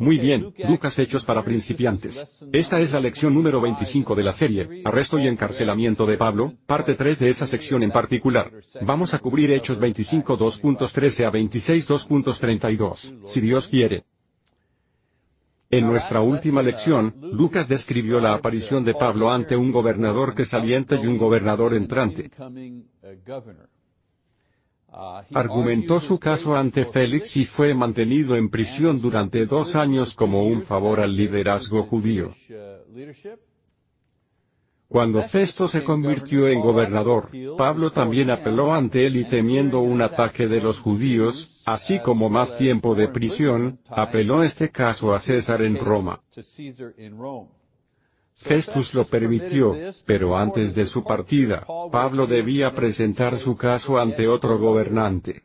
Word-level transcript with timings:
Muy 0.00 0.18
bien, 0.18 0.52
Lucas 0.66 0.98
Hechos 0.98 1.26
para 1.26 1.44
principiantes. 1.44 2.44
Esta 2.52 2.80
es 2.80 2.90
la 2.92 3.00
lección 3.00 3.34
número 3.34 3.60
25 3.60 4.14
de 4.14 4.22
la 4.22 4.32
serie, 4.32 4.82
Arresto 4.84 5.18
y 5.18 5.26
encarcelamiento 5.26 6.06
de 6.06 6.16
Pablo, 6.16 6.54
parte 6.66 6.94
3 6.94 7.18
de 7.18 7.28
esa 7.28 7.46
sección 7.46 7.82
en 7.82 7.90
particular. 7.90 8.50
Vamos 8.80 9.12
a 9.12 9.18
cubrir 9.18 9.52
Hechos 9.52 9.78
25 9.78 10.38
2.13 10.38 11.26
a 11.26 11.30
26 11.30 11.88
2.32, 11.88 13.26
si 13.26 13.40
Dios 13.42 13.68
quiere. 13.68 14.04
En 15.68 15.86
nuestra 15.86 16.22
última 16.22 16.62
lección, 16.62 17.14
Lucas 17.20 17.68
describió 17.68 18.20
la 18.20 18.32
aparición 18.32 18.82
de 18.84 18.94
Pablo 18.94 19.30
ante 19.30 19.54
un 19.54 19.70
gobernador 19.70 20.34
que 20.34 20.46
saliente 20.46 20.96
y 20.96 21.06
un 21.06 21.18
gobernador 21.18 21.74
entrante. 21.74 22.30
Argumentó 24.92 26.00
su 26.00 26.18
caso 26.18 26.56
ante 26.56 26.84
Félix 26.84 27.36
y 27.36 27.44
fue 27.44 27.74
mantenido 27.74 28.36
en 28.36 28.50
prisión 28.50 29.00
durante 29.00 29.46
dos 29.46 29.76
años 29.76 30.14
como 30.14 30.44
un 30.44 30.62
favor 30.62 31.00
al 31.00 31.14
liderazgo 31.16 31.84
judío. 31.84 32.30
Cuando 34.88 35.22
Festo 35.22 35.68
se 35.68 35.84
convirtió 35.84 36.48
en 36.48 36.60
gobernador, 36.60 37.28
Pablo 37.56 37.92
también 37.92 38.28
apeló 38.28 38.74
ante 38.74 39.06
él 39.06 39.18
y 39.18 39.24
temiendo 39.24 39.78
un 39.78 40.02
ataque 40.02 40.48
de 40.48 40.60
los 40.60 40.80
judíos, 40.80 41.62
así 41.64 42.00
como 42.00 42.28
más 42.28 42.58
tiempo 42.58 42.96
de 42.96 43.06
prisión, 43.06 43.78
apeló 43.88 44.42
este 44.42 44.70
caso 44.70 45.14
a 45.14 45.20
César 45.20 45.62
en 45.62 45.76
Roma. 45.76 46.20
Festus 48.40 48.94
lo 48.94 49.04
permitió, 49.04 49.76
pero 50.06 50.36
antes 50.36 50.74
de 50.74 50.86
su 50.86 51.04
partida, 51.04 51.66
Pablo 51.92 52.26
debía 52.26 52.74
presentar 52.74 53.38
su 53.38 53.56
caso 53.56 53.98
ante 53.98 54.26
otro 54.28 54.58
gobernante. 54.58 55.42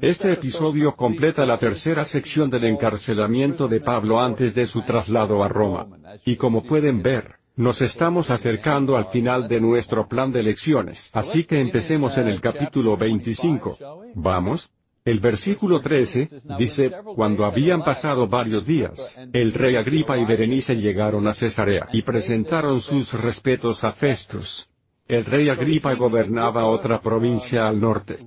Este 0.00 0.32
episodio 0.32 0.94
completa 0.94 1.44
la 1.44 1.58
tercera 1.58 2.04
sección 2.04 2.50
del 2.50 2.64
encarcelamiento 2.64 3.66
de 3.66 3.80
Pablo 3.80 4.20
antes 4.20 4.54
de 4.54 4.66
su 4.66 4.82
traslado 4.82 5.42
a 5.42 5.48
Roma. 5.48 5.88
Y 6.24 6.36
como 6.36 6.62
pueden 6.62 7.02
ver, 7.02 7.40
nos 7.56 7.82
estamos 7.82 8.30
acercando 8.30 8.96
al 8.96 9.06
final 9.06 9.48
de 9.48 9.60
nuestro 9.60 10.06
plan 10.06 10.30
de 10.30 10.44
lecciones. 10.44 11.10
Así 11.14 11.44
que 11.44 11.58
empecemos 11.58 12.16
en 12.16 12.28
el 12.28 12.40
capítulo 12.40 12.96
25. 12.96 13.76
¿Vamos? 14.14 14.70
El 15.04 15.18
versículo 15.18 15.80
13, 15.80 16.28
dice, 16.58 16.92
cuando 17.14 17.46
habían 17.46 17.82
pasado 17.82 18.28
varios 18.28 18.66
días, 18.66 19.18
el 19.32 19.52
rey 19.52 19.76
Agripa 19.76 20.18
y 20.18 20.26
Berenice 20.26 20.76
llegaron 20.76 21.26
a 21.26 21.32
Cesarea 21.32 21.88
y 21.92 22.02
presentaron 22.02 22.80
sus 22.82 23.14
respetos 23.14 23.82
a 23.84 23.92
Festus. 23.92 24.68
El 25.08 25.24
rey 25.24 25.48
Agripa 25.48 25.94
gobernaba 25.94 26.66
otra 26.66 27.00
provincia 27.00 27.66
al 27.66 27.80
norte. 27.80 28.18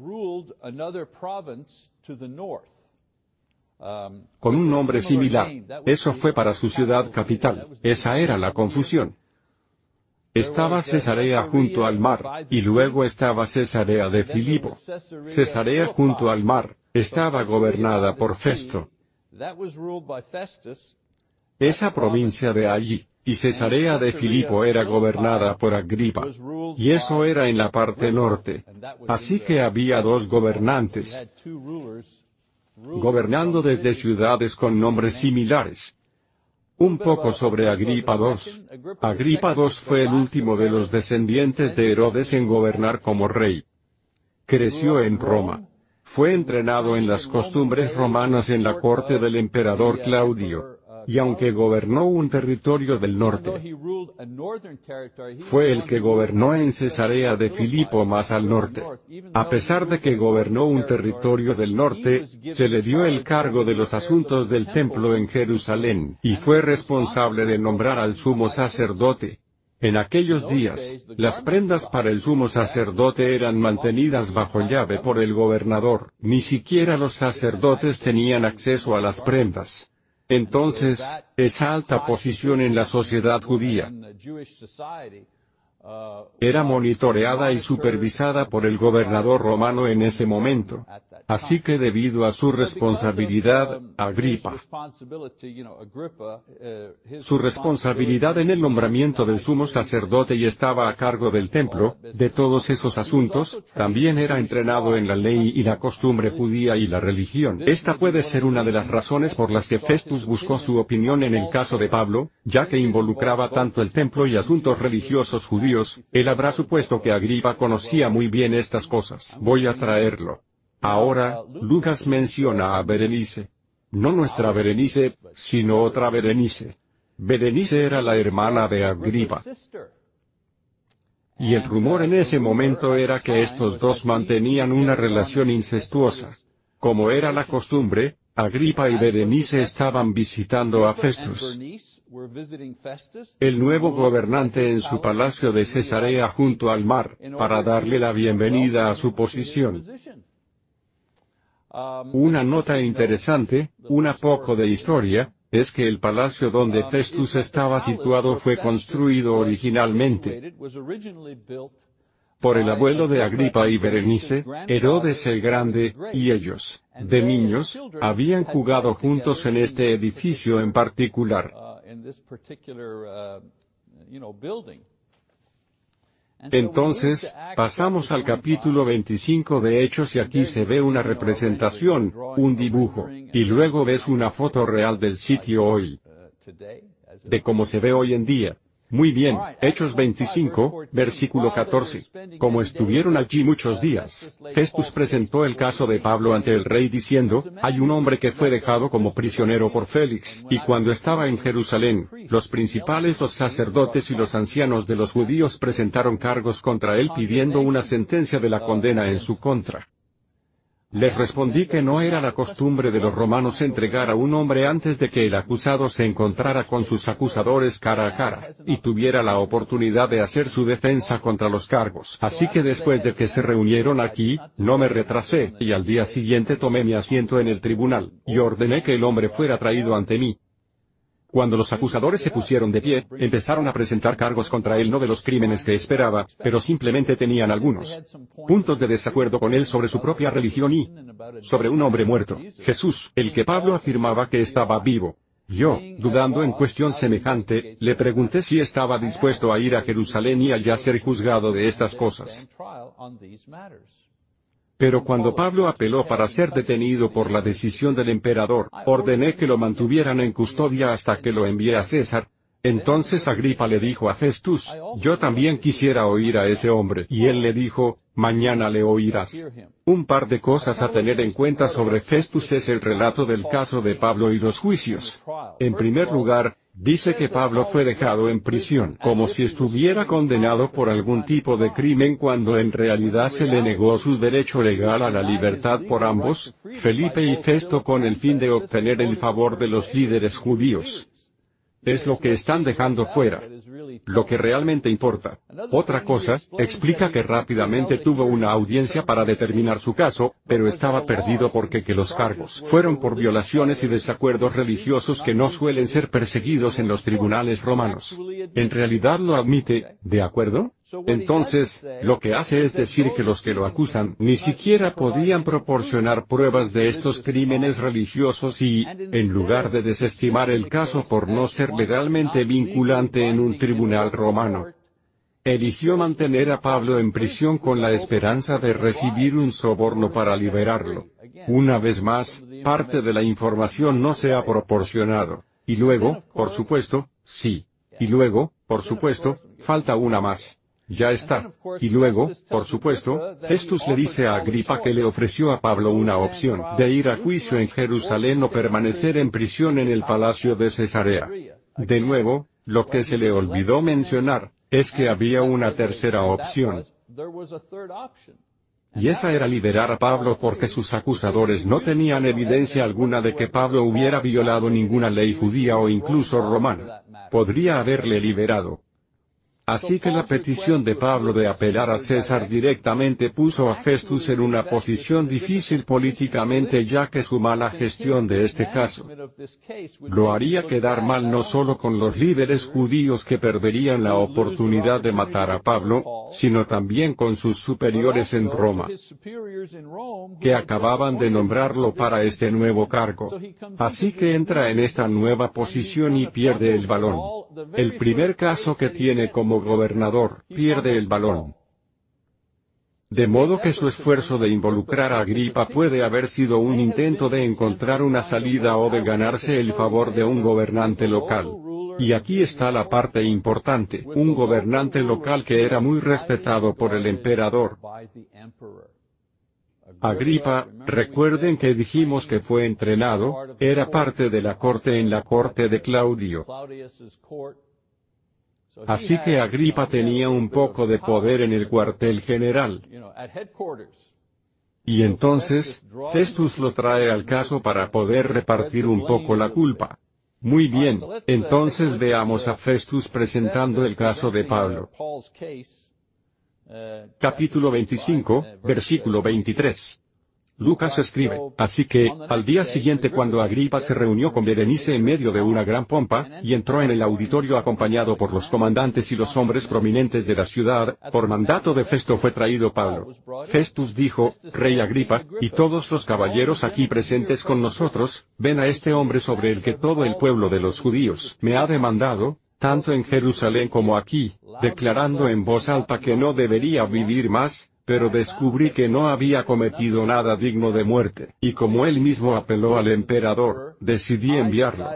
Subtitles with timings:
[4.40, 5.50] Con un nombre similar.
[5.86, 7.68] Eso fue para su ciudad capital.
[7.84, 9.16] Esa era la confusión.
[10.34, 14.72] Estaba Cesarea junto al mar, y luego estaba Cesarea de Filipo.
[14.72, 18.90] Cesarea junto al mar, estaba gobernada por Festo.
[21.60, 26.24] Esa provincia de allí, y Cesarea de Filipo era gobernada por Agripa.
[26.78, 28.66] Y eso era en la parte norte.
[29.08, 31.30] Así que había dos gobernantes,
[32.76, 35.96] gobernando desde ciudades con nombres similares.
[36.78, 38.98] Un poco sobre Agripa II.
[39.02, 43.66] Agripa II fue el último de los descendientes de Herodes en gobernar como rey.
[44.46, 45.68] Creció en Roma.
[46.02, 50.73] Fue entrenado en las costumbres romanas en la corte del emperador Claudio
[51.08, 53.76] y aunque gobernó un territorio del norte,
[55.40, 58.84] fue el que gobernó en Cesarea de Filipo más al norte.
[59.34, 63.76] A pesar de que gobernó un territorio del norte, se le dio el cargo de
[63.76, 69.40] los asuntos del templo en Jerusalén, y fue responsable de nombrar al sumo sacerdote,
[69.84, 75.34] en aquellos días, las prendas para el sumo sacerdote eran mantenidas bajo llave por el
[75.34, 79.93] gobernador, ni siquiera los sacerdotes tenían acceso a las prendas.
[80.36, 81.04] Entonces,
[81.38, 83.92] esa alta posición en la sociedad judía
[86.40, 90.86] era monitoreada y supervisada por el gobernador romano en ese momento.
[91.28, 94.56] Así que debido a su responsabilidad, Agripa,
[97.20, 102.30] su responsabilidad en el nombramiento del sumo sacerdote y estaba a cargo del templo, de
[102.30, 107.00] todos esos asuntos, también era entrenado en la ley y la costumbre judía y la
[107.00, 107.60] religión.
[107.66, 111.36] Esta puede ser una de las razones por las que Festus buscó su opinión en
[111.36, 115.73] el caso de Pablo, ya que involucraba tanto el templo y asuntos religiosos judíos,
[116.12, 119.38] él habrá supuesto que Agripa conocía muy bien estas cosas.
[119.42, 120.42] Voy a traerlo.
[120.82, 123.50] Ahora, Lucas menciona a Berenice.
[123.92, 126.78] No nuestra Berenice, sino otra Berenice.
[127.18, 129.42] Berenice era la hermana de Agripa.
[131.40, 136.36] Y el rumor en ese momento era que estos dos mantenían una relación incestuosa.
[136.80, 141.60] Como era la costumbre, Agripa y Berenice estaban visitando a Festus,
[143.40, 148.90] el nuevo gobernante en su palacio de Cesarea junto al mar, para darle la bienvenida
[148.90, 149.82] a su posición.
[152.14, 158.36] Una nota interesante, una poco de historia, es que el palacio donde Festus estaba situado
[158.36, 160.54] fue construido originalmente
[162.44, 168.44] por el abuelo de Agripa y Berenice, Herodes el Grande, y ellos, de niños, habían
[168.44, 171.63] jugado juntos en este edificio en particular.
[176.52, 183.10] Entonces, pasamos al capítulo 25 de Hechos y aquí se ve una representación, un dibujo,
[183.10, 186.00] y luego ves una foto real del sitio hoy,
[187.24, 188.58] de cómo se ve hoy en día.
[188.94, 192.38] Muy bien, Hechos 25, versículo 14.
[192.38, 197.44] Como estuvieron allí muchos días, Festus presentó el caso de Pablo ante el rey diciendo,
[197.64, 202.08] hay un hombre que fue dejado como prisionero por Félix, y cuando estaba en Jerusalén,
[202.30, 207.62] los principales, los sacerdotes y los ancianos de los judíos presentaron cargos contra él pidiendo
[207.62, 209.88] una sentencia de la condena en su contra.
[210.94, 215.00] Les respondí que no era la costumbre de los romanos entregar a un hombre antes
[215.00, 219.40] de que el acusado se encontrara con sus acusadores cara a cara, y tuviera la
[219.40, 222.20] oportunidad de hacer su defensa contra los cargos.
[222.22, 226.58] Así que después de que se reunieron aquí, no me retrasé, y al día siguiente
[226.58, 230.38] tomé mi asiento en el tribunal, y ordené que el hombre fuera traído ante mí.
[231.34, 235.08] Cuando los acusadores se pusieron de pie, empezaron a presentar cargos contra él no de
[235.08, 238.04] los crímenes que esperaba, pero simplemente tenían algunos
[238.48, 240.88] puntos de desacuerdo con él sobre su propia religión y
[241.42, 245.18] sobre un hombre muerto, Jesús, el que Pablo afirmaba que estaba vivo.
[245.48, 250.52] Yo, dudando en cuestión semejante, le pregunté si estaba dispuesto a ir a Jerusalén y
[250.52, 252.48] allá ser juzgado de estas cosas.
[254.78, 259.58] Pero cuando Pablo apeló para ser detenido por la decisión del emperador, ordené que lo
[259.58, 262.28] mantuvieran en custodia hasta que lo envié a César.
[262.64, 267.06] Entonces Agripa le dijo a Festus, yo también quisiera oír a ese hombre.
[267.10, 269.48] Y él le dijo, mañana le oirás.
[269.86, 273.82] Un par de cosas a tener en cuenta sobre Festus es el relato del caso
[273.82, 275.24] de Pablo y los juicios.
[275.60, 280.90] En primer lugar, Dice que Pablo fue dejado en prisión como si estuviera condenado por
[280.90, 285.22] algún tipo de crimen cuando en realidad se le negó su derecho legal a la
[285.22, 289.94] libertad por ambos, Felipe y Festo con el fin de obtener el favor de los
[289.94, 291.08] líderes judíos.
[291.84, 293.44] Es lo que están dejando fuera.
[294.06, 295.40] Lo que realmente importa.
[295.72, 301.50] Otra cosa, explica que rápidamente tuvo una audiencia para determinar su caso, pero estaba perdido
[301.50, 306.80] porque que los cargos fueron por violaciones y desacuerdos religiosos que no suelen ser perseguidos
[306.80, 308.18] en los tribunales romanos.
[308.56, 310.72] En realidad lo admite, ¿de acuerdo?
[311.08, 316.26] Entonces, lo que hace es decir que los que lo acusan ni siquiera podían proporcionar
[316.26, 321.72] pruebas de estos crímenes religiosos y, en lugar de desestimar el caso por no ser
[321.72, 324.68] legalmente vinculante en un tribunal romano,
[325.44, 331.08] eligió mantener a Pablo en prisión con la esperanza de recibir un soborno para liberarlo.
[331.48, 335.44] Una vez más, parte de la información no se ha proporcionado.
[335.66, 337.66] Y luego, por supuesto, sí.
[338.00, 340.60] Y luego, por supuesto, falta una más.
[340.88, 341.50] Ya está.
[341.80, 346.18] Y luego, por supuesto, Festus le dice a Agripa que le ofreció a Pablo una
[346.18, 350.70] opción, de ir a juicio en Jerusalén o permanecer en prisión en el palacio de
[350.70, 351.30] Cesarea.
[351.78, 356.84] De nuevo, lo que se le olvidó mencionar, es que había una tercera opción.
[358.96, 363.48] Y esa era liberar a Pablo porque sus acusadores no tenían evidencia alguna de que
[363.48, 367.02] Pablo hubiera violado ninguna ley judía o incluso romana.
[367.32, 368.82] Podría haberle liberado,
[369.66, 374.42] Así que la petición de Pablo de apelar a César directamente puso a Festus en
[374.42, 379.08] una posición difícil políticamente ya que su mala gestión de este caso
[380.02, 385.14] lo haría quedar mal no solo con los líderes judíos que perderían la oportunidad de
[385.14, 388.88] matar a Pablo, sino también con sus superiores en Roma,
[390.42, 393.40] que acababan de nombrarlo para este nuevo cargo.
[393.78, 397.44] Así que entra en esta nueva posición y pierde el balón.
[397.76, 401.56] El primer caso que tiene como gobernador, pierde el balón.
[403.10, 407.44] De modo que su esfuerzo de involucrar a Agripa puede haber sido un intento de
[407.44, 411.46] encontrar una salida o de ganarse el favor de un gobernante local.
[412.00, 417.06] Y aquí está la parte importante, un gobernante local que era muy respetado por el
[417.06, 417.78] emperador.
[420.02, 425.70] Agripa, recuerden que dijimos que fue entrenado, era parte de la corte en la corte
[425.70, 426.46] de Claudio.
[428.88, 432.82] Así que Agripa tenía un poco de poder en el cuartel general.
[434.86, 440.00] Y entonces, Festus lo trae al caso para poder repartir un poco la culpa.
[440.42, 444.90] Muy bien, entonces veamos a Festus presentando el caso de Pablo.
[447.20, 450.03] Capítulo 25, versículo 23.
[450.64, 455.32] Lucas escribe, así que, al día siguiente cuando Agripa se reunió con Berenice en medio
[455.32, 459.36] de una gran pompa, y entró en el auditorio acompañado por los comandantes y los
[459.36, 463.08] hombres prominentes de la ciudad, por mandato de Festo fue traído Pablo.
[463.48, 468.94] Festus dijo, Rey Agripa, y todos los caballeros aquí presentes con nosotros, ven a este
[468.94, 473.04] hombre sobre el que todo el pueblo de los judíos me ha demandado, tanto en
[473.04, 478.88] Jerusalén como aquí, declarando en voz alta que no debería vivir más, pero descubrí que
[478.88, 484.32] no había cometido nada digno de muerte, y como él mismo apeló al emperador, decidí
[484.36, 484.90] enviarlo.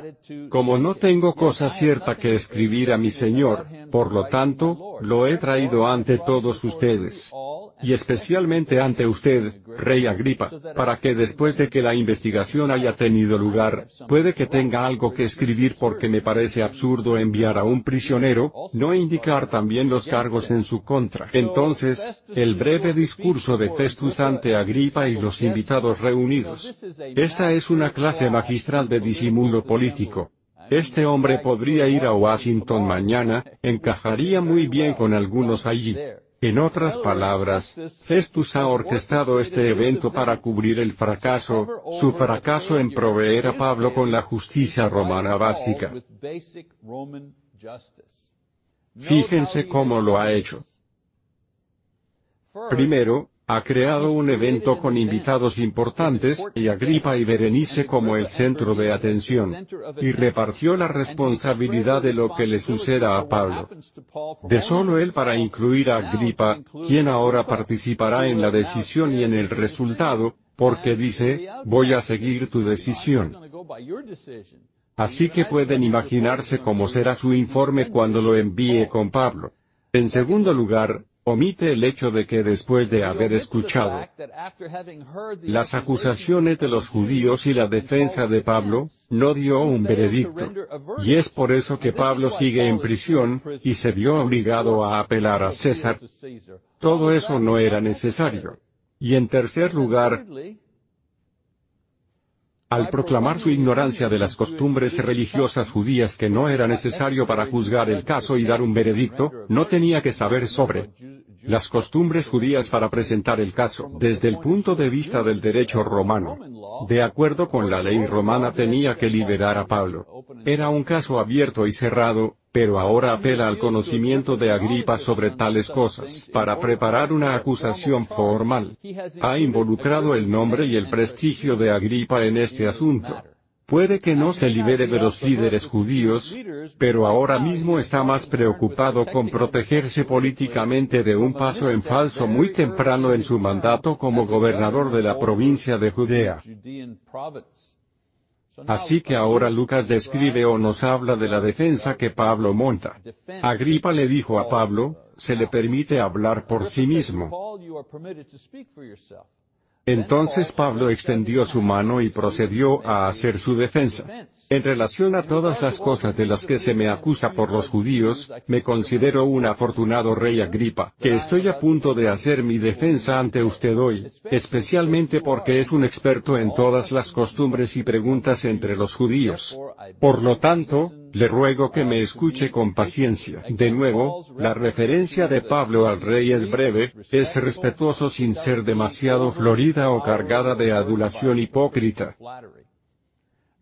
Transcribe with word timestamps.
Como 0.50 0.78
no 0.78 0.96
tengo 0.96 1.36
cosa 1.36 1.70
cierta 1.70 2.16
que 2.16 2.34
escribir 2.34 2.92
a 2.92 2.98
mi 2.98 3.12
señor, 3.12 3.66
por 3.92 4.14
lo 4.14 4.28
tanto, 4.28 4.98
lo 5.02 5.28
he 5.28 5.38
traído 5.38 5.88
ante 5.88 6.18
todos 6.18 6.64
ustedes. 6.64 7.32
y 7.80 7.94
especialmente 7.94 8.82
ante 8.82 9.06
usted, 9.06 9.54
Rey 9.78 10.08
Agripa, 10.08 10.50
para 10.76 10.98
que 10.98 11.14
después 11.14 11.58
de 11.58 11.70
que 11.70 11.84
la 11.84 11.94
investigación 11.94 12.72
haya 12.72 12.96
tenido 12.96 13.38
lugar, 13.38 13.86
puede 14.08 14.34
que 14.34 14.48
tenga 14.48 14.86
algo 14.86 15.14
que 15.14 15.24
escribir 15.24 15.76
porque 15.80 16.10
me 16.10 16.22
parece 16.22 16.64
absurdo 16.64 17.18
enviar 17.20 17.58
a 17.58 17.64
un 17.64 17.84
prisionero, 17.84 18.52
no 18.74 18.96
indicar 18.96 19.48
también 19.48 19.90
los 19.90 20.08
cargos 20.08 20.50
en 20.50 20.64
su 20.64 20.84
contra. 20.84 21.30
Entonces, 21.34 22.24
el 22.36 22.56
breve 22.56 22.94
discurso 22.94 23.58
de 23.58 23.70
Festus 23.70 24.20
ante 24.20 24.56
Agripa 24.56 25.08
y 25.08 25.14
los 25.14 25.42
invitados 25.44 26.00
reunidos. 26.00 26.84
Esta 27.16 27.52
es 27.52 27.70
una 27.70 27.92
clase 27.92 28.30
magistral 28.30 28.77
de 28.84 29.00
disimulo 29.00 29.64
político. 29.64 30.32
Este 30.70 31.06
hombre 31.06 31.40
podría 31.40 31.88
ir 31.88 32.06
a 32.06 32.14
Washington 32.14 32.86
mañana, 32.86 33.44
encajaría 33.62 34.42
muy 34.42 34.68
bien 34.68 34.94
con 34.94 35.14
algunos 35.14 35.66
allí. 35.66 35.96
En 36.40 36.60
otras 36.60 36.98
palabras, 36.98 37.76
Festus 38.04 38.56
ha 38.56 38.68
orquestado 38.68 39.40
este 39.40 39.70
evento 39.70 40.12
para 40.12 40.40
cubrir 40.40 40.80
el 40.80 40.94
fracaso, 40.94 41.66
su 42.00 42.12
fracaso 42.12 42.78
en 42.78 42.92
proveer 42.92 43.48
a 43.48 43.54
Pablo 43.54 43.94
con 43.94 44.12
la 44.12 44.22
justicia 44.22 44.88
romana 44.88 45.36
básica. 45.36 45.94
Fíjense 49.00 49.68
cómo 49.68 50.00
lo 50.00 50.20
ha 50.20 50.32
hecho. 50.32 50.64
Primero, 52.70 53.30
ha 53.50 53.64
creado 53.64 54.12
un 54.12 54.30
evento 54.30 54.78
con 54.78 54.98
invitados 54.98 55.58
importantes, 55.58 56.44
y 56.54 56.68
Agripa 56.68 57.16
y 57.16 57.24
Berenice 57.24 57.86
como 57.86 58.18
el 58.18 58.28
centro 58.28 58.76
de 58.76 58.92
atención, 58.92 59.66
y 60.02 60.12
repartió 60.12 60.76
la 60.76 60.90
responsabilidad 60.90 62.02
de 62.02 62.14
lo 62.14 62.36
que 62.36 62.46
le 62.46 62.60
suceda 62.60 63.18
a 63.18 63.30
Pablo. 63.30 63.70
De 64.44 64.60
solo 64.60 64.98
él 65.00 65.14
para 65.14 65.38
incluir 65.38 65.90
a 65.90 65.98
Agripa, 65.98 66.60
quien 66.86 67.08
ahora 67.08 67.48
participará 67.48 68.28
en 68.28 68.42
la 68.42 68.52
decisión 68.52 69.14
y 69.14 69.24
en 69.24 69.34
el 69.34 69.48
resultado, 69.48 70.36
porque 70.58 70.98
dice, 70.98 71.48
voy 71.64 71.94
a 71.94 72.02
seguir 72.02 72.50
tu 72.50 72.66
decisión. 72.66 73.38
Así 74.98 75.30
que 75.30 75.46
pueden 75.46 75.84
imaginarse 75.84 76.60
cómo 76.60 76.90
será 76.90 77.16
su 77.16 77.34
informe 77.34 77.90
cuando 77.90 78.22
lo 78.22 78.36
envíe 78.36 78.90
con 78.90 79.10
Pablo. 79.10 79.54
En 79.94 80.10
segundo 80.10 80.54
lugar, 80.54 81.06
omite 81.30 81.74
el 81.74 81.84
hecho 81.84 82.10
de 82.10 82.26
que 82.26 82.42
después 82.42 82.90
de 82.90 83.04
haber 83.04 83.34
escuchado 83.34 84.00
las 85.44 85.74
acusaciones 85.74 86.58
de 86.58 86.70
los 86.70 86.88
judíos 86.88 87.46
y 87.48 87.54
la 87.54 87.68
defensa 87.68 88.28
de 88.28 88.40
Pablo, 88.42 88.86
no 89.10 89.34
dio 89.34 89.60
un 89.60 89.84
veredicto. 89.84 90.50
Y 91.04 91.16
es 91.16 91.28
por 91.28 91.52
eso 91.52 91.80
que 91.80 91.92
Pablo 91.92 92.30
sigue 92.30 92.66
en 92.66 92.80
prisión, 92.80 93.42
y 93.62 93.74
se 93.74 93.92
vio 93.92 94.22
obligado 94.22 94.86
a 94.86 95.00
apelar 95.00 95.44
a 95.44 95.52
César. 95.52 96.00
Todo 96.80 97.12
eso 97.12 97.42
no 97.42 97.58
era 97.58 97.82
necesario. 97.82 98.60
Y 98.98 99.16
en 99.16 99.28
tercer 99.28 99.74
lugar, 99.74 100.26
al 102.70 102.90
proclamar 102.90 103.40
su 103.40 103.50
ignorancia 103.50 104.10
de 104.10 104.20
las 104.20 104.36
costumbres 104.36 104.98
religiosas 104.98 105.72
judías 105.72 106.18
que 106.18 106.30
no 106.30 106.50
era 106.50 106.68
necesario 106.68 107.26
para 107.26 107.46
juzgar 107.46 107.90
el 107.90 108.04
caso 108.04 108.38
y 108.38 108.44
dar 108.44 108.62
un 108.62 108.74
veredicto, 108.74 109.32
no 109.48 109.68
tenía 109.68 110.02
que 110.02 110.12
saber 110.12 110.48
sobre 110.48 110.92
las 111.44 111.70
costumbres 111.70 112.28
judías 112.28 112.70
para 112.70 112.90
presentar 112.90 113.40
el 113.40 113.54
caso, 113.54 113.90
desde 114.00 114.28
el 114.28 114.40
punto 114.40 114.76
de 114.76 114.90
vista 114.90 115.24
del 115.24 115.40
derecho 115.40 115.82
romano. 115.82 116.38
De 116.90 117.02
acuerdo 117.02 117.50
con 117.50 117.70
la 117.70 117.82
ley 117.82 118.06
romana 118.06 118.52
tenía 118.52 118.96
que 118.96 119.10
liberar 119.10 119.58
a 119.58 119.66
Pablo. 119.66 120.06
Era 120.46 120.68
un 120.68 120.84
caso 120.84 121.20
abierto 121.20 121.66
y 121.66 121.72
cerrado, 121.72 122.36
pero 122.58 122.80
ahora 122.80 123.14
apela 123.14 123.48
al 123.48 123.60
conocimiento 123.60 124.36
de 124.36 124.50
Agripa 124.50 124.98
sobre 124.98 125.30
tales 125.30 125.70
cosas 125.70 126.28
para 126.34 126.60
preparar 126.60 127.14
una 127.14 127.36
acusación 127.36 128.08
formal. 128.08 128.76
Ha 129.22 129.38
involucrado 129.38 130.16
el 130.16 130.28
nombre 130.28 130.66
y 130.66 130.76
el 130.76 130.90
prestigio 130.90 131.56
de 131.56 131.70
Agripa 131.70 132.26
en 132.26 132.36
este 132.38 132.66
asunto. 132.66 133.16
Puede 133.68 134.00
que 134.00 134.16
no 134.16 134.34
se 134.34 134.50
libere 134.50 134.88
de 134.88 134.98
los 134.98 135.22
líderes 135.22 135.68
judíos, 135.68 136.36
pero 136.80 137.06
ahora 137.06 137.38
mismo 137.38 137.78
está 137.78 138.04
más 138.04 138.26
preocupado 138.26 139.06
con 139.06 139.30
protegerse 139.30 140.04
políticamente 140.04 141.04
de 141.04 141.16
un 141.16 141.34
paso 141.34 141.70
en 141.70 141.84
falso 141.84 142.26
muy 142.26 142.54
temprano 142.54 143.14
en 143.14 143.22
su 143.22 143.38
mandato 143.38 144.00
como 144.00 144.26
gobernador 144.26 144.92
de 144.92 145.04
la 145.04 145.20
provincia 145.20 145.78
de 145.78 145.92
Judea. 145.92 146.38
Así 148.66 149.02
que 149.02 149.16
ahora 149.16 149.50
Lucas 149.50 149.88
describe 149.88 150.46
o 150.46 150.58
nos 150.58 150.84
habla 150.84 151.16
de 151.16 151.28
la 151.28 151.40
defensa 151.40 151.96
que 151.96 152.10
Pablo 152.10 152.54
monta. 152.54 153.00
Agripa 153.44 153.92
le 153.92 154.08
dijo 154.08 154.40
a 154.40 154.50
Pablo, 154.50 154.96
se 155.16 155.36
le 155.36 155.48
permite 155.48 156.00
hablar 156.00 156.48
por 156.48 156.66
sí 156.70 156.88
mismo. 156.88 157.30
Entonces 159.88 160.52
Pablo 160.52 160.90
extendió 160.90 161.46
su 161.46 161.62
mano 161.62 162.02
y 162.02 162.10
procedió 162.10 162.86
a 162.86 163.08
hacer 163.08 163.40
su 163.40 163.56
defensa. 163.56 164.04
En 164.50 164.62
relación 164.62 165.16
a 165.16 165.24
todas 165.24 165.62
las 165.62 165.80
cosas 165.80 166.18
de 166.18 166.26
las 166.26 166.46
que 166.46 166.60
se 166.60 166.74
me 166.74 166.90
acusa 166.90 167.32
por 167.32 167.54
los 167.54 167.70
judíos, 167.70 168.30
me 168.48 168.62
considero 168.62 169.24
un 169.24 169.46
afortunado 169.46 170.14
rey 170.14 170.42
Agripa, 170.42 170.94
que 171.00 171.16
estoy 171.16 171.48
a 171.48 171.58
punto 171.58 171.94
de 171.94 172.10
hacer 172.10 172.44
mi 172.44 172.58
defensa 172.58 173.18
ante 173.18 173.42
usted 173.42 173.78
hoy, 173.78 174.06
especialmente 174.30 175.22
porque 175.22 175.62
es 175.62 175.72
un 175.72 175.86
experto 175.86 176.38
en 176.38 176.54
todas 176.54 176.92
las 176.92 177.14
costumbres 177.14 177.78
y 177.78 177.84
preguntas 177.84 178.44
entre 178.44 178.76
los 178.76 178.94
judíos. 178.94 179.58
Por 180.02 180.22
lo 180.22 180.38
tanto, 180.38 180.92
le 181.14 181.28
ruego 181.28 181.72
que 181.72 181.86
me 181.86 182.02
escuche 182.02 182.52
con 182.52 182.74
paciencia. 182.74 183.44
De 183.50 183.72
nuevo, 183.72 184.26
la 184.38 184.54
referencia 184.54 185.28
de 185.28 185.42
Pablo 185.42 185.88
al 185.88 186.02
rey 186.02 186.32
es 186.32 186.50
breve, 186.50 186.92
es 187.12 187.36
respetuoso 187.36 188.10
sin 188.10 188.36
ser 188.36 188.64
demasiado 188.64 189.32
florida 189.32 189.90
o 189.90 190.02
cargada 190.02 190.56
de 190.56 190.72
adulación 190.72 191.40
hipócrita. 191.40 192.16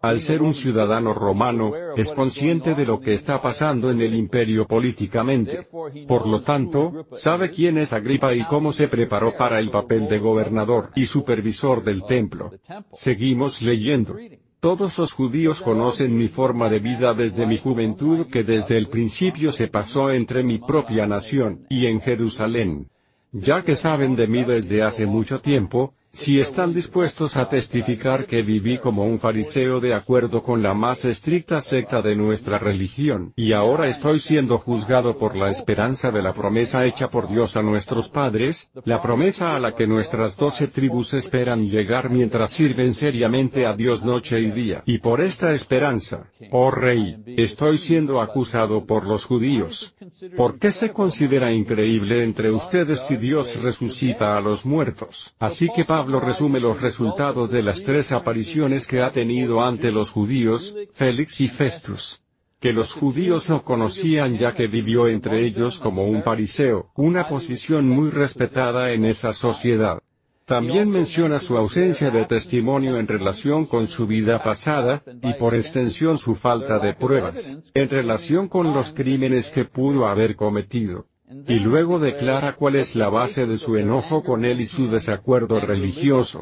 Al 0.05 0.21
ser 0.21 0.43
un 0.43 0.53
ciudadano 0.53 1.15
romano, 1.15 1.71
es 1.95 2.13
consciente 2.13 2.75
de 2.75 2.85
lo 2.85 2.99
que 2.99 3.15
está 3.15 3.41
pasando 3.41 3.89
en 3.89 4.01
el 4.01 4.13
imperio 4.13 4.67
políticamente. 4.67 5.61
Por 6.07 6.27
lo 6.27 6.41
tanto, 6.41 7.07
sabe 7.13 7.49
quién 7.49 7.79
es 7.79 7.91
Agripa 7.91 8.35
y 8.35 8.45
cómo 8.45 8.71
se 8.71 8.87
preparó 8.87 9.35
para 9.35 9.59
el 9.59 9.71
papel 9.71 10.07
de 10.07 10.19
gobernador 10.19 10.91
y 10.95 11.07
supervisor 11.07 11.83
del 11.83 12.05
templo. 12.05 12.51
Seguimos 12.91 13.63
leyendo. 13.63 14.15
Todos 14.59 14.97
los 14.97 15.13
judíos 15.13 15.61
conocen 15.61 16.17
mi 16.17 16.27
forma 16.27 16.69
de 16.69 16.79
vida 16.79 17.13
desde 17.13 17.45
mi 17.45 17.57
juventud 17.57 18.27
que 18.27 18.43
desde 18.43 18.77
el 18.77 18.87
principio 18.87 19.51
se 19.51 19.67
pasó 19.67 20.11
entre 20.11 20.43
mi 20.43 20.57
propia 20.59 21.05
nación 21.05 21.65
y 21.69 21.85
en 21.85 22.01
Jerusalén. 22.01 22.89
Ya 23.31 23.63
que 23.63 23.75
saben 23.75 24.15
de 24.15 24.27
mí 24.27 24.43
desde 24.43 24.81
hace 24.81 25.05
mucho 25.05 25.41
tiempo, 25.41 25.93
si 26.15 26.39
están 26.39 26.73
dispuestos 26.73 27.35
a 27.35 27.49
testificar 27.49 28.25
que 28.25 28.41
viví 28.41 28.77
como 28.77 29.03
un 29.03 29.19
fariseo 29.19 29.81
de 29.81 29.93
acuerdo 29.93 30.41
con 30.41 30.63
la 30.63 30.73
más 30.73 31.03
estricta 31.03 31.59
secta 31.59 32.01
de 32.01 32.15
nuestra 32.15 32.57
religión, 32.57 33.33
y 33.35 33.51
ahora 33.51 33.87
estoy 33.89 34.21
siendo 34.21 34.57
juzgado 34.57 35.17
por 35.17 35.35
la 35.35 35.51
esperanza 35.51 36.11
de 36.11 36.21
la 36.21 36.33
promesa 36.33 36.85
hecha 36.85 37.09
por 37.09 37.27
Dios 37.27 37.57
a 37.57 37.61
nuestros 37.61 38.07
padres, 38.07 38.71
la 38.85 39.01
promesa 39.01 39.57
a 39.57 39.59
la 39.59 39.75
que 39.75 39.87
nuestras 39.87 40.37
doce 40.37 40.67
tribus 40.67 41.13
esperan 41.13 41.67
llegar 41.67 42.09
mientras 42.09 42.51
sirven 42.51 42.93
seriamente 42.93 43.65
a 43.65 43.73
Dios 43.73 44.01
noche 44.01 44.39
y 44.39 44.51
día. 44.51 44.83
Y 44.85 44.99
por 44.99 45.19
esta 45.19 45.51
esperanza, 45.53 46.29
oh 46.49 46.71
Rey, 46.71 47.17
estoy 47.25 47.77
siendo 47.77 48.21
acusado 48.21 48.85
por 48.85 49.05
los 49.05 49.25
judíos. 49.25 49.95
¿Por 50.37 50.59
qué 50.59 50.71
se 50.71 50.93
considera 50.93 51.51
increíble 51.51 52.23
entre 52.23 52.51
ustedes 52.51 53.01
si 53.01 53.17
Dios 53.17 53.61
resucita 53.61 54.37
a 54.37 54.41
los 54.41 54.65
muertos? 54.65 55.35
Así 55.39 55.69
que 55.75 55.83
Pablo 56.05 56.19
resume 56.19 56.59
los 56.59 56.79
resultados 56.79 57.49
de 57.49 57.63
las 57.63 57.81
tres 57.81 58.11
apariciones 58.11 58.85
que 58.85 59.01
ha 59.01 59.09
tenido 59.09 59.63
ante 59.63 59.91
los 59.91 60.11
judíos, 60.11 60.75
Félix 60.93 61.41
y 61.41 61.47
Festus. 61.47 62.21
Que 62.59 62.73
los 62.73 62.93
judíos 62.93 63.49
no 63.49 63.63
conocían 63.63 64.37
ya 64.37 64.53
que 64.53 64.67
vivió 64.67 65.07
entre 65.07 65.43
ellos 65.47 65.79
como 65.79 66.03
un 66.03 66.21
fariseo, 66.21 66.91
una 66.93 67.25
posición 67.25 67.89
muy 67.89 68.11
respetada 68.11 68.91
en 68.91 69.03
esa 69.03 69.33
sociedad. 69.33 69.97
También 70.45 70.91
menciona 70.91 71.39
su 71.39 71.57
ausencia 71.57 72.11
de 72.11 72.25
testimonio 72.25 72.97
en 72.97 73.07
relación 73.07 73.65
con 73.65 73.87
su 73.87 74.05
vida 74.05 74.43
pasada, 74.43 75.01
y 75.23 75.33
por 75.33 75.55
extensión 75.55 76.19
su 76.19 76.35
falta 76.35 76.77
de 76.77 76.93
pruebas, 76.93 77.57
en 77.73 77.89
relación 77.89 78.47
con 78.47 78.71
los 78.75 78.91
crímenes 78.91 79.49
que 79.49 79.65
pudo 79.65 80.05
haber 80.05 80.35
cometido. 80.35 81.07
Y 81.47 81.59
luego 81.59 81.99
declara 81.99 82.55
cuál 82.55 82.75
es 82.75 82.95
la 82.95 83.09
base 83.09 83.47
de 83.47 83.57
su 83.57 83.77
enojo 83.77 84.23
con 84.23 84.45
él 84.45 84.61
y 84.61 84.65
su 84.65 84.89
desacuerdo 84.89 85.59
religioso. 85.59 86.41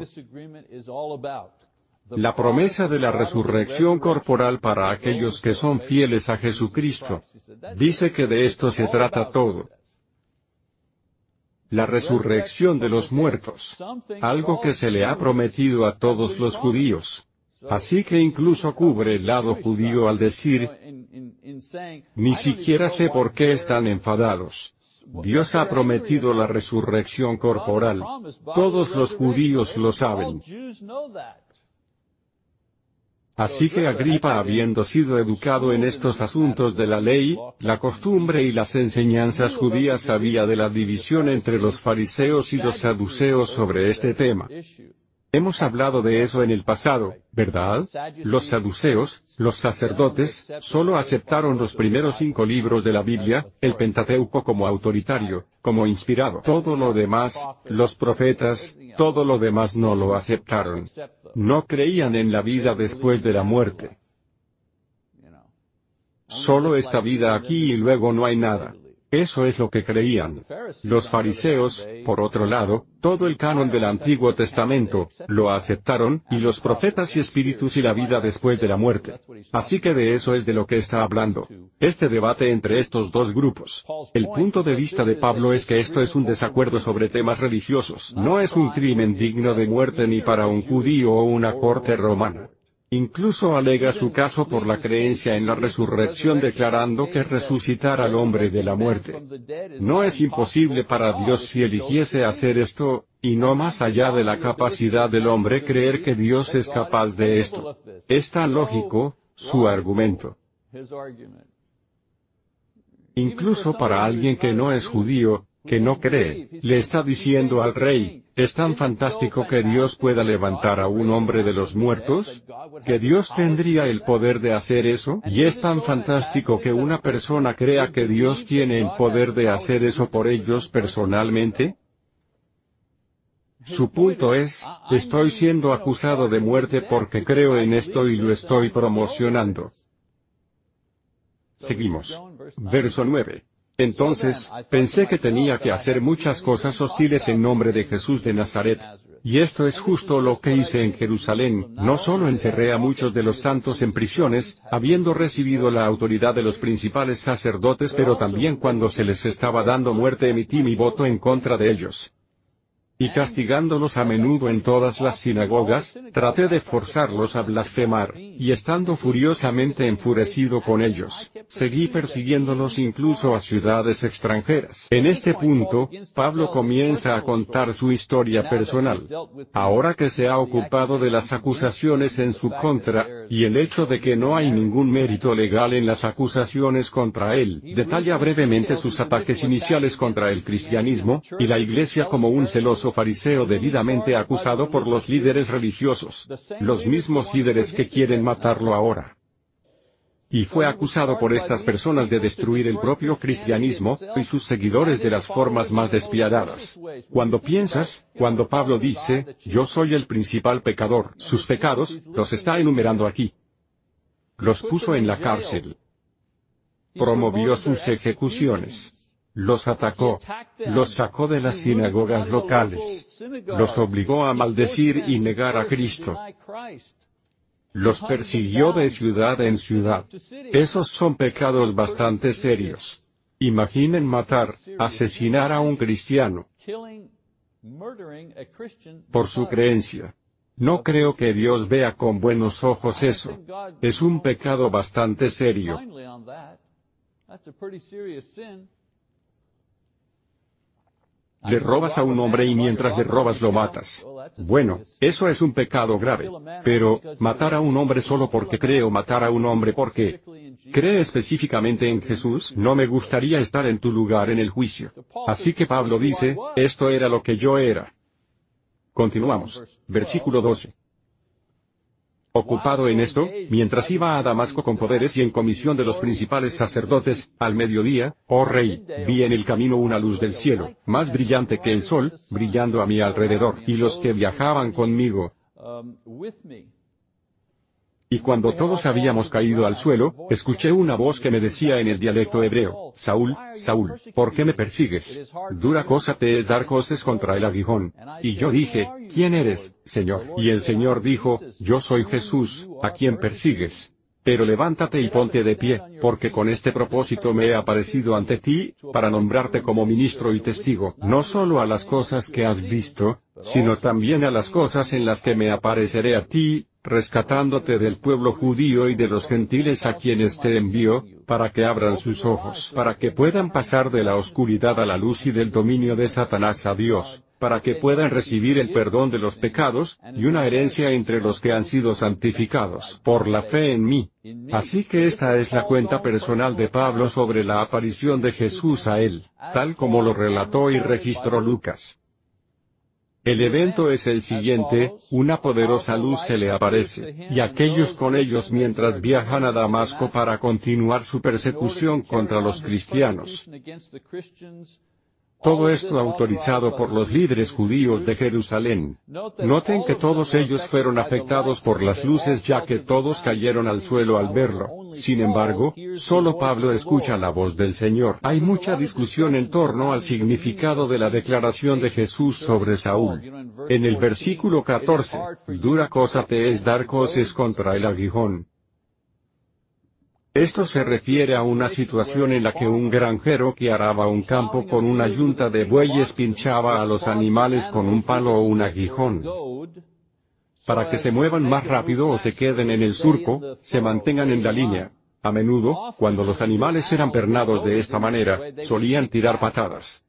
La 2.10 2.34
promesa 2.34 2.86
de 2.86 2.98
la 2.98 3.10
resurrección 3.10 3.98
corporal 3.98 4.60
para 4.60 4.90
aquellos 4.90 5.40
que 5.40 5.54
son 5.54 5.80
fieles 5.80 6.28
a 6.28 6.36
Jesucristo. 6.36 7.22
Dice 7.76 8.12
que 8.12 8.26
de 8.26 8.44
esto 8.44 8.70
se 8.70 8.86
trata 8.88 9.30
todo. 9.30 9.70
La 11.70 11.86
resurrección 11.86 12.78
de 12.78 12.90
los 12.90 13.10
muertos. 13.10 13.82
Algo 14.20 14.60
que 14.60 14.74
se 14.74 14.90
le 14.90 15.06
ha 15.06 15.16
prometido 15.16 15.86
a 15.86 15.98
todos 15.98 16.38
los 16.38 16.56
judíos. 16.56 17.26
Así 17.70 18.04
que 18.04 18.18
incluso 18.18 18.74
cubre 18.74 19.16
el 19.16 19.26
lado 19.26 19.54
judío 19.54 20.08
al 20.08 20.18
decir, 20.18 20.68
ni 22.14 22.34
siquiera 22.34 22.88
sé 22.88 23.08
por 23.08 23.32
qué 23.32 23.52
están 23.52 23.86
enfadados. 23.86 24.74
Dios 25.06 25.54
ha 25.54 25.68
prometido 25.68 26.32
la 26.34 26.46
resurrección 26.46 27.36
corporal. 27.36 28.02
Todos 28.54 28.94
los 28.96 29.14
judíos 29.14 29.76
lo 29.76 29.92
saben. 29.92 30.40
Así 33.36 33.68
que 33.68 33.88
Agripa 33.88 34.38
habiendo 34.38 34.84
sido 34.84 35.18
educado 35.18 35.72
en 35.72 35.82
estos 35.82 36.20
asuntos 36.20 36.76
de 36.76 36.86
la 36.86 37.00
ley, 37.00 37.36
la 37.58 37.78
costumbre 37.78 38.44
y 38.44 38.52
las 38.52 38.76
enseñanzas 38.76 39.56
judías 39.56 40.02
sabía 40.02 40.46
de 40.46 40.54
la 40.54 40.68
división 40.68 41.28
entre 41.28 41.58
los 41.58 41.80
fariseos 41.80 42.52
y 42.52 42.58
los 42.58 42.78
saduceos 42.78 43.50
sobre 43.50 43.90
este 43.90 44.14
tema. 44.14 44.48
Hemos 45.34 45.62
hablado 45.62 46.00
de 46.00 46.22
eso 46.22 46.44
en 46.44 46.52
el 46.52 46.62
pasado, 46.62 47.12
¿verdad? 47.32 47.84
Los 48.22 48.44
saduceos, 48.44 49.24
los 49.36 49.56
sacerdotes, 49.56 50.46
solo 50.60 50.96
aceptaron 50.96 51.58
los 51.58 51.74
primeros 51.74 52.18
cinco 52.18 52.46
libros 52.46 52.84
de 52.84 52.92
la 52.92 53.02
Biblia, 53.02 53.44
el 53.60 53.74
Pentateuco 53.74 54.44
como 54.44 54.64
autoritario, 54.64 55.46
como 55.60 55.88
inspirado. 55.88 56.40
Todo 56.44 56.76
lo 56.76 56.92
demás, 56.92 57.44
los 57.64 57.96
profetas, 57.96 58.78
todo 58.96 59.24
lo 59.24 59.40
demás 59.40 59.76
no 59.76 59.96
lo 59.96 60.14
aceptaron. 60.14 60.84
No 61.34 61.66
creían 61.66 62.14
en 62.14 62.30
la 62.30 62.40
vida 62.40 62.76
después 62.76 63.20
de 63.20 63.32
la 63.32 63.42
muerte. 63.42 63.98
Solo 66.28 66.76
esta 66.76 67.00
vida 67.00 67.34
aquí 67.34 67.72
y 67.72 67.76
luego 67.76 68.12
no 68.12 68.24
hay 68.24 68.36
nada. 68.36 68.72
Eso 69.14 69.46
es 69.46 69.60
lo 69.60 69.70
que 69.70 69.84
creían. 69.84 70.40
Los 70.82 71.08
fariseos, 71.08 71.88
por 72.04 72.20
otro 72.20 72.46
lado, 72.46 72.86
todo 73.00 73.28
el 73.28 73.36
canon 73.36 73.70
del 73.70 73.84
Antiguo 73.84 74.34
Testamento, 74.34 75.08
lo 75.28 75.50
aceptaron, 75.50 76.24
y 76.32 76.38
los 76.38 76.58
profetas 76.58 77.14
y 77.14 77.20
espíritus 77.20 77.76
y 77.76 77.82
la 77.82 77.92
vida 77.92 78.20
después 78.20 78.60
de 78.60 78.66
la 78.66 78.76
muerte. 78.76 79.20
Así 79.52 79.78
que 79.78 79.94
de 79.94 80.14
eso 80.14 80.34
es 80.34 80.44
de 80.46 80.52
lo 80.52 80.66
que 80.66 80.78
está 80.78 81.04
hablando. 81.04 81.46
Este 81.78 82.08
debate 82.08 82.50
entre 82.50 82.80
estos 82.80 83.12
dos 83.12 83.32
grupos. 83.32 83.84
El 84.14 84.26
punto 84.26 84.64
de 84.64 84.74
vista 84.74 85.04
de 85.04 85.14
Pablo 85.14 85.52
es 85.52 85.64
que 85.64 85.78
esto 85.78 86.02
es 86.02 86.16
un 86.16 86.24
desacuerdo 86.24 86.80
sobre 86.80 87.08
temas 87.08 87.38
religiosos. 87.38 88.14
No 88.16 88.40
es 88.40 88.54
un 88.54 88.70
crimen 88.70 89.14
digno 89.14 89.54
de 89.54 89.68
muerte 89.68 90.08
ni 90.08 90.22
para 90.22 90.48
un 90.48 90.60
judío 90.60 91.12
o 91.12 91.22
una 91.22 91.52
corte 91.52 91.96
romana. 91.96 92.48
Incluso 92.94 93.56
alega 93.56 93.92
su 93.92 94.12
caso 94.12 94.46
por 94.46 94.68
la 94.68 94.78
creencia 94.78 95.34
en 95.34 95.46
la 95.46 95.56
resurrección 95.56 96.38
declarando 96.38 97.10
que 97.10 97.24
resucitar 97.24 98.00
al 98.00 98.14
hombre 98.14 98.50
de 98.50 98.62
la 98.62 98.76
muerte. 98.76 99.20
No 99.80 100.04
es 100.04 100.20
imposible 100.20 100.84
para 100.84 101.12
Dios 101.12 101.44
si 101.44 101.64
eligiese 101.64 102.24
hacer 102.24 102.56
esto, 102.56 103.06
y 103.20 103.34
no 103.34 103.56
más 103.56 103.82
allá 103.82 104.12
de 104.12 104.22
la 104.22 104.38
capacidad 104.38 105.10
del 105.10 105.26
hombre 105.26 105.64
creer 105.64 106.04
que 106.04 106.14
Dios 106.14 106.54
es 106.54 106.68
capaz 106.68 107.16
de 107.16 107.40
esto. 107.40 107.76
Es 108.06 108.30
tan 108.30 108.54
lógico, 108.54 109.16
su 109.34 109.66
argumento. 109.66 110.36
Incluso 113.16 113.76
para 113.76 114.04
alguien 114.04 114.36
que 114.36 114.52
no 114.52 114.70
es 114.70 114.86
judío, 114.86 115.48
que 115.66 115.80
no 115.80 115.98
cree, 115.98 116.48
le 116.62 116.76
está 116.76 117.02
diciendo 117.02 117.62
al 117.62 117.74
rey, 117.74 118.24
es 118.36 118.52
tan 118.52 118.74
fantástico 118.74 119.46
que 119.48 119.62
Dios 119.62 119.96
pueda 119.96 120.22
levantar 120.22 120.78
a 120.78 120.88
un 120.88 121.10
hombre 121.10 121.42
de 121.42 121.54
los 121.54 121.74
muertos, 121.74 122.44
que 122.84 122.98
Dios 122.98 123.34
tendría 123.34 123.86
el 123.86 124.02
poder 124.02 124.40
de 124.40 124.52
hacer 124.52 124.86
eso, 124.86 125.22
y 125.24 125.44
es 125.44 125.60
tan 125.60 125.82
fantástico 125.82 126.60
que 126.60 126.72
una 126.72 127.00
persona 127.00 127.54
crea 127.54 127.92
que 127.92 128.06
Dios 128.06 128.44
tiene 128.44 128.80
el 128.80 128.90
poder 128.98 129.32
de 129.32 129.48
hacer 129.48 129.84
eso 129.84 130.10
por 130.10 130.28
ellos 130.28 130.68
personalmente. 130.68 131.76
Su 133.64 133.90
punto 133.90 134.34
es, 134.34 134.66
estoy 134.90 135.30
siendo 135.30 135.72
acusado 135.72 136.28
de 136.28 136.40
muerte 136.40 136.82
porque 136.82 137.24
creo 137.24 137.56
en 137.56 137.72
esto 137.72 138.06
y 138.08 138.16
lo 138.16 138.30
estoy 138.30 138.68
promocionando. 138.68 139.72
Seguimos. 141.56 142.22
Verso 142.58 143.06
9. 143.06 143.44
Entonces, 143.76 144.52
pensé 144.70 145.08
que 145.08 145.18
tenía 145.18 145.58
que 145.58 145.72
hacer 145.72 146.00
muchas 146.00 146.42
cosas 146.42 146.80
hostiles 146.80 147.28
en 147.28 147.42
nombre 147.42 147.72
de 147.72 147.84
Jesús 147.84 148.22
de 148.22 148.32
Nazaret. 148.32 148.80
Y 149.24 149.38
esto 149.38 149.66
es 149.66 149.78
justo 149.78 150.20
lo 150.20 150.38
que 150.38 150.54
hice 150.54 150.84
en 150.84 150.92
Jerusalén, 150.92 151.74
no 151.74 151.96
solo 151.96 152.28
encerré 152.28 152.72
a 152.72 152.78
muchos 152.78 153.14
de 153.14 153.22
los 153.22 153.40
santos 153.40 153.80
en 153.80 153.92
prisiones, 153.92 154.60
habiendo 154.70 155.14
recibido 155.14 155.70
la 155.70 155.86
autoridad 155.86 156.34
de 156.34 156.42
los 156.42 156.58
principales 156.58 157.20
sacerdotes, 157.20 157.94
pero 157.94 158.16
también 158.16 158.56
cuando 158.56 158.90
se 158.90 159.02
les 159.02 159.24
estaba 159.24 159.64
dando 159.64 159.94
muerte 159.94 160.28
emití 160.28 160.62
mi 160.62 160.76
voto 160.76 161.06
en 161.06 161.18
contra 161.18 161.56
de 161.56 161.70
ellos 161.70 162.12
y 162.96 163.08
castigándolos 163.08 163.96
a 163.96 164.04
menudo 164.04 164.48
en 164.48 164.60
todas 164.60 165.00
las 165.00 165.18
sinagogas, 165.18 165.98
traté 166.12 166.46
de 166.46 166.60
forzarlos 166.60 167.34
a 167.34 167.42
blasfemar, 167.42 168.14
y 168.16 168.52
estando 168.52 168.96
furiosamente 168.96 169.86
enfurecido 169.86 170.60
con 170.60 170.80
ellos, 170.80 171.32
seguí 171.48 171.88
persiguiéndolos 171.88 172.78
incluso 172.78 173.34
a 173.34 173.40
ciudades 173.40 174.04
extranjeras. 174.04 174.86
En 174.90 175.06
este 175.06 175.34
punto, 175.34 175.90
Pablo 176.14 176.50
comienza 176.52 177.16
a 177.16 177.22
contar 177.22 177.74
su 177.74 177.90
historia 177.90 178.48
personal. 178.48 179.00
Ahora 179.52 179.94
que 179.94 180.08
se 180.08 180.28
ha 180.28 180.38
ocupado 180.38 180.98
de 180.98 181.10
las 181.10 181.32
acusaciones 181.32 182.18
en 182.20 182.32
su 182.32 182.50
contra, 182.50 183.06
y 183.28 183.44
el 183.44 183.56
hecho 183.56 183.86
de 183.86 184.00
que 184.00 184.14
no 184.14 184.36
hay 184.36 184.52
ningún 184.52 184.90
mérito 184.90 185.34
legal 185.34 185.72
en 185.72 185.86
las 185.86 186.04
acusaciones 186.04 186.90
contra 186.90 187.34
él, 187.34 187.60
detalla 187.74 188.16
brevemente 188.16 188.76
sus 188.76 189.00
ataques 189.00 189.42
iniciales 189.42 189.96
contra 189.96 190.30
el 190.30 190.44
cristianismo, 190.44 191.22
y 191.40 191.48
la 191.48 191.58
iglesia 191.58 192.04
como 192.04 192.28
un 192.28 192.46
celoso 192.46 192.83
fariseo 192.92 193.46
debidamente 193.46 194.16
acusado 194.16 194.70
por 194.70 194.88
los 194.88 195.08
líderes 195.08 195.48
religiosos, 195.48 196.28
los 196.60 196.86
mismos 196.86 197.34
líderes 197.34 197.72
que 197.72 197.88
quieren 197.88 198.22
matarlo 198.22 198.74
ahora. 198.74 199.16
Y 200.30 200.44
fue 200.44 200.66
acusado 200.66 201.18
por 201.18 201.32
estas 201.32 201.62
personas 201.62 202.10
de 202.10 202.18
destruir 202.18 202.66
el 202.66 202.78
propio 202.78 203.16
cristianismo, 203.16 203.96
y 204.16 204.24
sus 204.24 204.44
seguidores 204.44 204.98
de 205.00 205.10
las 205.10 205.26
formas 205.26 205.70
más 205.70 205.90
despiadadas. 205.90 206.80
Cuando 207.10 207.40
piensas, 207.40 208.06
cuando 208.16 208.48
Pablo 208.48 208.78
dice, 208.78 209.36
yo 209.44 209.66
soy 209.66 209.94
el 209.94 210.06
principal 210.06 210.62
pecador, 210.62 211.14
sus 211.18 211.46
pecados, 211.46 212.06
los 212.12 212.32
está 212.32 212.58
enumerando 212.58 213.06
aquí. 213.06 213.34
Los 214.38 214.62
puso 214.62 214.94
en 214.94 215.06
la 215.06 215.16
cárcel. 215.18 215.76
Promovió 216.94 217.56
sus 217.56 217.86
ejecuciones 217.86 218.93
los 219.34 219.66
atacó, 219.66 220.18
los 220.68 220.94
sacó 220.94 221.26
de 221.26 221.40
las 221.40 221.56
sinagogas 221.56 222.28
locales, 222.28 223.22
los 223.46 223.76
obligó 223.78 224.24
a 224.24 224.32
maldecir 224.32 224.96
y 225.08 225.18
negar 225.18 225.56
a 225.56 225.66
Cristo. 225.66 226.16
Los 227.72 228.00
persiguió 228.02 228.72
de 228.72 228.88
ciudad 228.88 229.40
en 229.40 229.58
ciudad. 229.58 230.06
Esos 230.52 230.88
son 230.88 231.16
pecados 231.16 231.74
bastante 231.74 232.32
serios. 232.32 233.04
Imaginen 233.40 234.06
matar, 234.06 234.54
asesinar 234.78 235.52
a 235.52 235.60
un 235.60 235.74
cristiano 235.74 236.46
por 239.10 239.26
su 239.26 239.48
creencia. 239.48 240.14
No 240.56 240.84
creo 240.84 241.16
que 241.16 241.32
Dios 241.32 241.68
vea 241.68 241.96
con 241.96 242.20
buenos 242.20 242.62
ojos 242.62 243.02
eso. 243.02 243.36
Es 243.82 244.00
un 244.00 244.22
pecado 244.22 244.70
bastante 244.70 245.30
serio. 245.30 245.80
Le 251.44 251.58
robas 251.58 251.98
a 251.98 252.04
un 252.04 252.18
hombre 252.20 252.46
y 252.46 252.54
mientras 252.54 252.96
le 252.96 253.04
robas 253.04 253.40
lo 253.40 253.52
matas. 253.52 254.06
Bueno, 254.38 254.80
eso 255.00 255.28
es 255.28 255.42
un 255.42 255.52
pecado 255.52 255.98
grave. 255.98 256.30
Pero, 256.64 257.00
matar 257.18 257.54
a 257.54 257.60
un 257.60 257.76
hombre 257.76 258.00
solo 258.00 258.30
porque 258.30 258.58
cree 258.58 258.82
o 258.82 258.90
matar 258.90 259.24
a 259.24 259.30
un 259.30 259.44
hombre 259.44 259.72
porque 259.72 260.20
cree 260.72 261.00
específicamente 261.00 261.88
en 261.88 262.00
Jesús, 262.00 262.56
no 262.56 262.74
me 262.74 262.86
gustaría 262.86 263.40
estar 263.40 263.66
en 263.66 263.78
tu 263.78 263.92
lugar 263.92 264.30
en 264.30 264.38
el 264.38 264.50
juicio. 264.50 264.92
Así 265.26 265.52
que 265.52 265.66
Pablo 265.66 265.98
dice, 265.98 266.36
esto 266.56 266.90
era 266.90 267.08
lo 267.08 267.22
que 267.22 267.36
yo 267.36 267.58
era. 267.58 267.94
Continuamos. 268.92 269.80
Versículo 269.88 270.40
12. 270.40 270.72
Ocupado 272.36 272.88
en 272.88 272.98
esto, 272.98 273.28
mientras 273.48 273.92
iba 273.92 274.18
a 274.18 274.22
Damasco 274.24 274.64
con 274.64 274.76
poderes 274.76 275.16
y 275.16 275.22
en 275.22 275.30
comisión 275.30 275.76
de 275.76 275.84
los 275.84 276.00
principales 276.00 276.54
sacerdotes, 276.56 277.30
al 277.38 277.54
mediodía, 277.54 278.16
oh 278.26 278.44
rey, 278.44 278.84
vi 279.06 279.22
en 279.22 279.32
el 279.32 279.44
camino 279.44 279.76
una 279.76 280.00
luz 280.00 280.18
del 280.18 280.34
cielo, 280.34 280.70
más 280.86 281.12
brillante 281.12 281.60
que 281.60 281.70
el 281.70 281.82
sol, 281.82 282.12
brillando 282.32 282.82
a 282.82 282.86
mi 282.86 283.00
alrededor, 283.00 283.60
y 283.68 283.76
los 283.76 284.00
que 284.00 284.12
viajaban 284.12 284.72
conmigo, 284.72 285.32
y 288.14 288.20
cuando 288.20 288.52
todos 288.52 288.86
habíamos 288.86 289.28
caído 289.28 289.66
al 289.66 289.74
suelo, 289.74 290.14
escuché 290.30 290.70
una 290.70 290.94
voz 290.94 291.18
que 291.18 291.32
me 291.32 291.40
decía 291.40 291.80
en 291.80 291.88
el 291.88 291.98
dialecto 291.98 292.44
hebreo, 292.44 292.92
Saúl, 292.94 293.36
Saúl, 293.56 293.94
¿por 294.14 294.32
qué 294.32 294.44
me 294.44 294.54
persigues? 294.54 295.34
Dura 295.50 295.82
cosa 295.82 296.14
te 296.14 296.38
es 296.38 296.46
dar 296.46 296.64
cosas 296.64 297.02
contra 297.02 297.36
el 297.36 297.44
aguijón. 297.44 297.92
Y 298.22 298.36
yo 298.36 298.52
dije, 298.52 298.88
¿quién 299.12 299.34
eres, 299.34 299.74
Señor? 299.84 300.26
Y 300.36 300.50
el 300.50 300.60
Señor 300.60 301.02
dijo, 301.02 301.40
yo 301.58 301.80
soy 301.80 302.04
Jesús, 302.04 302.68
a 302.84 302.92
quien 302.92 303.16
persigues. 303.16 303.92
Pero 304.22 304.44
levántate 304.44 305.00
y 305.00 305.08
ponte 305.08 305.42
de 305.42 305.56
pie, 305.56 305.82
porque 306.00 306.30
con 306.30 306.48
este 306.48 306.70
propósito 306.70 307.34
me 307.34 307.46
he 307.46 307.54
aparecido 307.56 308.14
ante 308.14 308.38
ti, 308.38 308.76
para 308.92 309.10
nombrarte 309.10 309.60
como 309.60 309.84
ministro 309.84 310.32
y 310.32 310.40
testigo, 310.40 310.94
no 311.02 311.24
solo 311.24 311.60
a 311.60 311.66
las 311.66 311.84
cosas 311.84 312.28
que 312.28 312.46
has 312.46 312.62
visto, 312.62 313.18
sino 313.42 313.74
también 313.74 314.22
a 314.22 314.30
las 314.30 314.50
cosas 314.50 314.92
en 314.92 315.04
las 315.04 315.20
que 315.20 315.34
me 315.34 315.50
apareceré 315.50 316.14
a 316.14 316.24
ti, 316.26 316.68
rescatándote 316.84 317.78
del 317.78 317.96
pueblo 317.96 318.32
judío 318.32 318.90
y 318.90 318.94
de 318.94 319.08
los 319.08 319.26
gentiles 319.26 319.86
a 319.86 319.94
quienes 319.94 320.38
te 320.38 320.58
envió, 320.58 321.04
para 321.24 321.50
que 321.50 321.64
abran 321.64 321.96
sus 321.96 322.26
ojos, 322.26 322.72
para 322.74 322.98
que 322.98 323.10
puedan 323.10 323.50
pasar 323.50 323.90
de 323.90 324.04
la 324.04 324.16
oscuridad 324.16 324.78
a 324.78 324.84
la 324.84 324.98
luz 324.98 325.26
y 325.26 325.32
del 325.32 325.50
dominio 325.50 325.96
de 325.96 326.08
Satanás 326.08 326.66
a 326.66 326.74
Dios, 326.74 327.24
para 327.38 327.62
que 327.62 327.76
puedan 327.76 328.10
recibir 328.10 328.58
el 328.58 328.68
perdón 328.68 329.10
de 329.10 329.18
los 329.18 329.36
pecados, 329.36 329.98
y 330.14 330.26
una 330.26 330.46
herencia 330.46 330.90
entre 330.90 331.22
los 331.22 331.40
que 331.40 331.52
han 331.52 331.64
sido 331.64 331.94
santificados 331.94 333.00
por 333.02 333.28
la 333.28 333.42
fe 333.42 333.72
en 333.72 333.84
mí. 333.84 334.10
Así 334.52 334.84
que 334.84 335.06
esta 335.06 335.38
es 335.38 335.52
la 335.52 335.64
cuenta 335.64 336.02
personal 336.02 336.54
de 336.54 336.68
Pablo 336.68 337.08
sobre 337.08 337.44
la 337.44 337.62
aparición 337.62 338.20
de 338.20 338.32
Jesús 338.32 338.86
a 338.86 339.00
él, 339.00 339.24
tal 339.54 339.74
como 339.74 340.02
lo 340.02 340.12
relató 340.12 340.70
y 340.70 340.78
registró 340.78 341.40
Lucas. 341.40 341.98
El 343.24 343.40
evento 343.40 343.90
es 343.90 344.06
el 344.06 344.22
siguiente, 344.22 344.94
una 345.10 345.40
poderosa 345.40 345.96
luz 345.96 346.20
se 346.20 346.36
le 346.36 346.50
aparece, 346.50 347.28
y 347.30 347.40
aquellos 347.40 347.94
con 347.94 348.16
ellos 348.16 348.52
mientras 348.52 349.00
viajan 349.00 349.44
a 349.44 349.52
Damasco 349.52 350.10
para 350.10 350.36
continuar 350.38 351.04
su 351.04 351.22
persecución 351.22 352.02
contra 352.02 352.42
los 352.42 352.60
cristianos. 352.60 353.48
Todo 355.42 355.68
esto 355.68 355.98
autorizado 355.98 356.74
por 356.74 356.90
los 356.90 357.10
líderes 357.10 357.52
judíos 357.52 358.06
de 358.06 358.14
Jerusalén. 358.14 358.98
Noten 359.06 359.84
que 359.84 359.94
todos 359.94 360.34
ellos 360.34 360.66
fueron 360.66 360.98
afectados 360.98 361.60
por 361.60 361.82
las 361.82 362.04
luces 362.04 362.42
ya 362.42 362.64
que 362.64 362.78
todos 362.78 363.20
cayeron 363.20 363.68
al 363.68 363.82
suelo 363.82 364.16
al 364.16 364.32
verlo. 364.32 364.68
Sin 364.92 365.20
embargo, 365.20 365.74
solo 365.96 366.38
Pablo 366.38 366.72
escucha 366.72 367.16
la 367.16 367.28
voz 367.28 367.56
del 367.56 367.74
Señor. 367.74 368.18
Hay 368.22 368.40
mucha 368.40 368.76
discusión 368.76 369.34
en 369.34 369.50
torno 369.50 369.92
al 369.92 370.02
significado 370.02 370.88
de 370.88 370.98
la 370.98 371.10
declaración 371.10 371.80
de 371.80 371.90
Jesús 371.90 372.38
sobre 372.38 372.76
Saúl. 372.76 373.20
En 373.68 373.84
el 373.84 373.96
versículo 373.96 374.64
14, 374.64 375.18
dura 375.60 375.88
cosa 375.88 376.22
te 376.24 376.48
es 376.48 376.64
dar 376.64 376.86
coces 376.86 377.32
contra 377.32 377.76
el 377.76 377.84
aguijón. 377.84 378.46
Esto 380.34 380.66
se 380.66 380.82
refiere 380.82 381.36
a 381.36 381.42
una 381.42 381.68
situación 381.68 382.32
en 382.32 382.42
la 382.42 382.50
que 382.50 382.66
un 382.66 382.90
granjero 382.90 383.54
que 383.54 383.70
araba 383.70 384.08
un 384.08 384.22
campo 384.22 384.66
con 384.66 384.84
una 384.84 385.06
yunta 385.06 385.48
de 385.48 385.64
bueyes 385.64 386.12
pinchaba 386.12 386.82
a 386.82 386.84
los 386.84 387.06
animales 387.06 387.66
con 387.66 387.86
un 387.86 388.02
palo 388.02 388.32
o 388.32 388.40
un 388.40 388.60
aguijón. 388.60 389.22
Para 390.66 390.90
que 390.90 390.98
se 390.98 391.12
muevan 391.12 391.48
más 391.48 391.64
rápido 391.64 392.08
o 392.08 392.18
se 392.18 392.34
queden 392.34 392.70
en 392.70 392.82
el 392.82 392.94
surco, 392.94 393.54
se 393.62 393.80
mantengan 393.80 394.32
en 394.32 394.42
la 394.42 394.50
línea. 394.50 394.90
A 395.22 395.30
menudo, 395.30 395.94
cuando 395.98 396.24
los 396.24 396.42
animales 396.42 396.92
eran 396.92 397.12
pernados 397.12 397.64
de 397.64 397.78
esta 397.78 398.00
manera, 398.00 398.40
solían 398.58 399.06
tirar 399.06 399.38
patadas. 399.38 400.03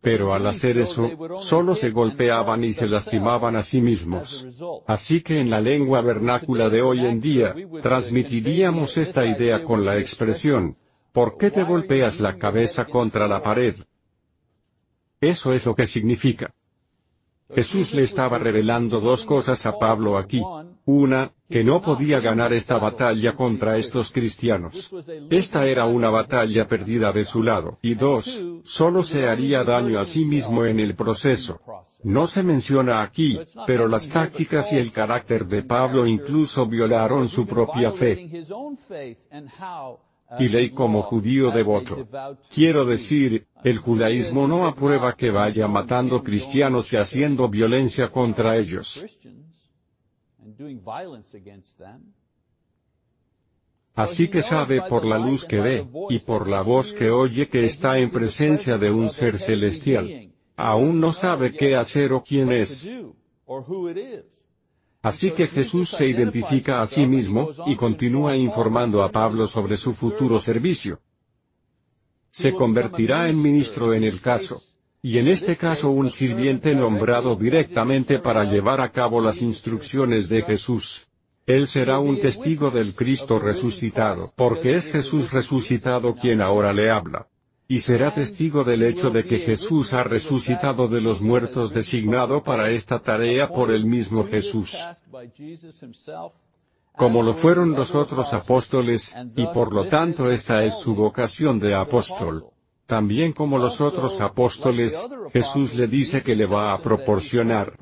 Pero 0.00 0.32
al 0.32 0.46
hacer 0.46 0.78
eso, 0.78 1.10
solo 1.38 1.74
se 1.74 1.90
golpeaban 1.90 2.64
y 2.64 2.72
se 2.72 2.88
lastimaban 2.88 3.56
a 3.56 3.62
sí 3.62 3.82
mismos. 3.82 4.48
Así 4.86 5.20
que 5.20 5.40
en 5.40 5.50
la 5.50 5.60
lengua 5.60 6.00
vernácula 6.00 6.70
de 6.70 6.80
hoy 6.80 7.04
en 7.04 7.20
día, 7.20 7.54
transmitiríamos 7.82 8.96
esta 8.96 9.26
idea 9.26 9.62
con 9.62 9.84
la 9.84 9.98
expresión, 9.98 10.76
¿por 11.12 11.36
qué 11.36 11.50
te 11.50 11.64
golpeas 11.64 12.18
la 12.18 12.38
cabeza 12.38 12.86
contra 12.86 13.28
la 13.28 13.42
pared? 13.42 13.74
Eso 15.20 15.52
es 15.52 15.66
lo 15.66 15.74
que 15.74 15.86
significa. 15.86 16.54
Jesús 17.54 17.92
le 17.92 18.04
estaba 18.04 18.38
revelando 18.38 19.00
dos 19.00 19.26
cosas 19.26 19.66
a 19.66 19.78
Pablo 19.78 20.16
aquí. 20.16 20.40
Una, 20.86 21.32
que 21.50 21.64
no 21.64 21.82
podía 21.82 22.20
ganar 22.20 22.52
esta 22.52 22.78
batalla 22.78 23.34
contra 23.34 23.76
estos 23.76 24.12
cristianos. 24.12 24.94
Esta 25.30 25.66
era 25.66 25.84
una 25.86 26.08
batalla 26.08 26.68
perdida 26.68 27.12
de 27.12 27.24
su 27.24 27.42
lado. 27.42 27.78
Y 27.82 27.94
dos, 27.94 28.40
solo 28.64 29.02
se 29.02 29.28
haría 29.28 29.64
daño 29.64 29.98
a 29.98 30.06
sí 30.06 30.24
mismo 30.24 30.64
en 30.64 30.78
el 30.78 30.94
proceso. 30.94 31.60
No 32.04 32.26
se 32.26 32.42
menciona 32.42 33.02
aquí, 33.02 33.38
pero 33.66 33.88
las 33.88 34.08
tácticas 34.08 34.72
y 34.72 34.76
el 34.76 34.92
carácter 34.92 35.46
de 35.46 35.62
Pablo 35.62 36.06
incluso 36.06 36.66
violaron 36.66 37.28
su 37.28 37.46
propia 37.46 37.90
fe 37.90 38.30
y 40.38 40.48
ley 40.48 40.70
como 40.70 41.02
judío 41.02 41.50
devoto. 41.50 42.06
Quiero 42.54 42.84
decir, 42.84 43.46
el 43.64 43.78
judaísmo 43.78 44.46
no 44.46 44.66
aprueba 44.66 45.16
que 45.16 45.30
vaya 45.30 45.66
matando 45.66 46.22
cristianos 46.22 46.92
y 46.92 46.96
haciendo 46.96 47.48
violencia 47.48 48.10
contra 48.10 48.56
ellos. 48.56 49.04
Así 53.94 54.28
que 54.28 54.42
sabe 54.42 54.82
por 54.88 55.04
la 55.04 55.18
luz 55.18 55.44
que 55.44 55.60
ve, 55.60 55.86
y 56.08 56.18
por 56.20 56.48
la 56.48 56.62
voz 56.62 56.94
que 56.94 57.10
oye 57.10 57.48
que 57.48 57.66
está 57.66 57.98
en 57.98 58.10
presencia 58.10 58.78
de 58.78 58.90
un 58.90 59.10
ser 59.10 59.38
celestial. 59.38 60.32
Aún 60.56 61.00
no 61.00 61.12
sabe 61.12 61.52
qué 61.52 61.76
hacer 61.76 62.12
o 62.12 62.22
quién 62.22 62.52
es. 62.52 62.88
Así 65.02 65.30
que 65.30 65.46
Jesús 65.46 65.90
se 65.90 66.06
identifica 66.06 66.82
a 66.82 66.86
sí 66.86 67.06
mismo, 67.06 67.50
y 67.66 67.76
continúa 67.76 68.36
informando 68.36 69.02
a 69.02 69.10
Pablo 69.10 69.48
sobre 69.48 69.76
su 69.76 69.94
futuro 69.94 70.40
servicio. 70.40 71.00
Se 72.30 72.52
convertirá 72.52 73.28
en 73.28 73.42
ministro 73.42 73.92
en 73.92 74.04
el 74.04 74.20
caso. 74.20 74.56
Y 75.02 75.18
en 75.18 75.28
este 75.28 75.56
caso 75.56 75.90
un 75.90 76.10
sirviente 76.10 76.74
nombrado 76.74 77.36
directamente 77.36 78.18
para 78.18 78.44
llevar 78.44 78.80
a 78.80 78.92
cabo 78.92 79.20
las 79.20 79.40
instrucciones 79.40 80.28
de 80.28 80.42
Jesús. 80.42 81.08
Él 81.46 81.68
será 81.68 81.98
un 81.98 82.20
testigo 82.20 82.70
del 82.70 82.94
Cristo 82.94 83.38
resucitado, 83.38 84.30
porque 84.36 84.76
es 84.76 84.92
Jesús 84.92 85.32
resucitado 85.32 86.14
quien 86.14 86.42
ahora 86.42 86.72
le 86.72 86.90
habla 86.90 87.26
y 87.70 87.78
será 87.78 88.12
testigo 88.12 88.64
del 88.64 88.82
hecho 88.82 89.10
de 89.10 89.22
que 89.22 89.38
Jesús 89.38 89.92
ha 89.92 90.02
resucitado 90.02 90.88
de 90.88 91.00
los 91.00 91.20
muertos 91.20 91.72
designado 91.72 92.42
para 92.42 92.68
esta 92.68 92.98
tarea 92.98 93.48
por 93.48 93.70
el 93.70 93.84
mismo 93.86 94.26
Jesús. 94.26 94.76
Como 96.96 97.22
lo 97.22 97.32
fueron 97.32 97.70
los 97.70 97.94
otros 97.94 98.32
apóstoles, 98.32 99.16
y 99.36 99.46
por 99.54 99.72
lo 99.72 99.86
tanto 99.86 100.32
esta 100.32 100.64
es 100.64 100.78
su 100.78 100.96
vocación 100.96 101.60
de 101.60 101.76
apóstol. 101.76 102.46
También 102.90 103.32
como 103.32 103.56
los 103.56 103.80
otros 103.80 104.20
apóstoles, 104.20 105.08
Jesús 105.32 105.76
le 105.76 105.86
dice 105.86 106.22
que 106.22 106.34
le 106.34 106.44
va 106.44 106.72
a 106.72 106.82
proporcionar 106.82 107.74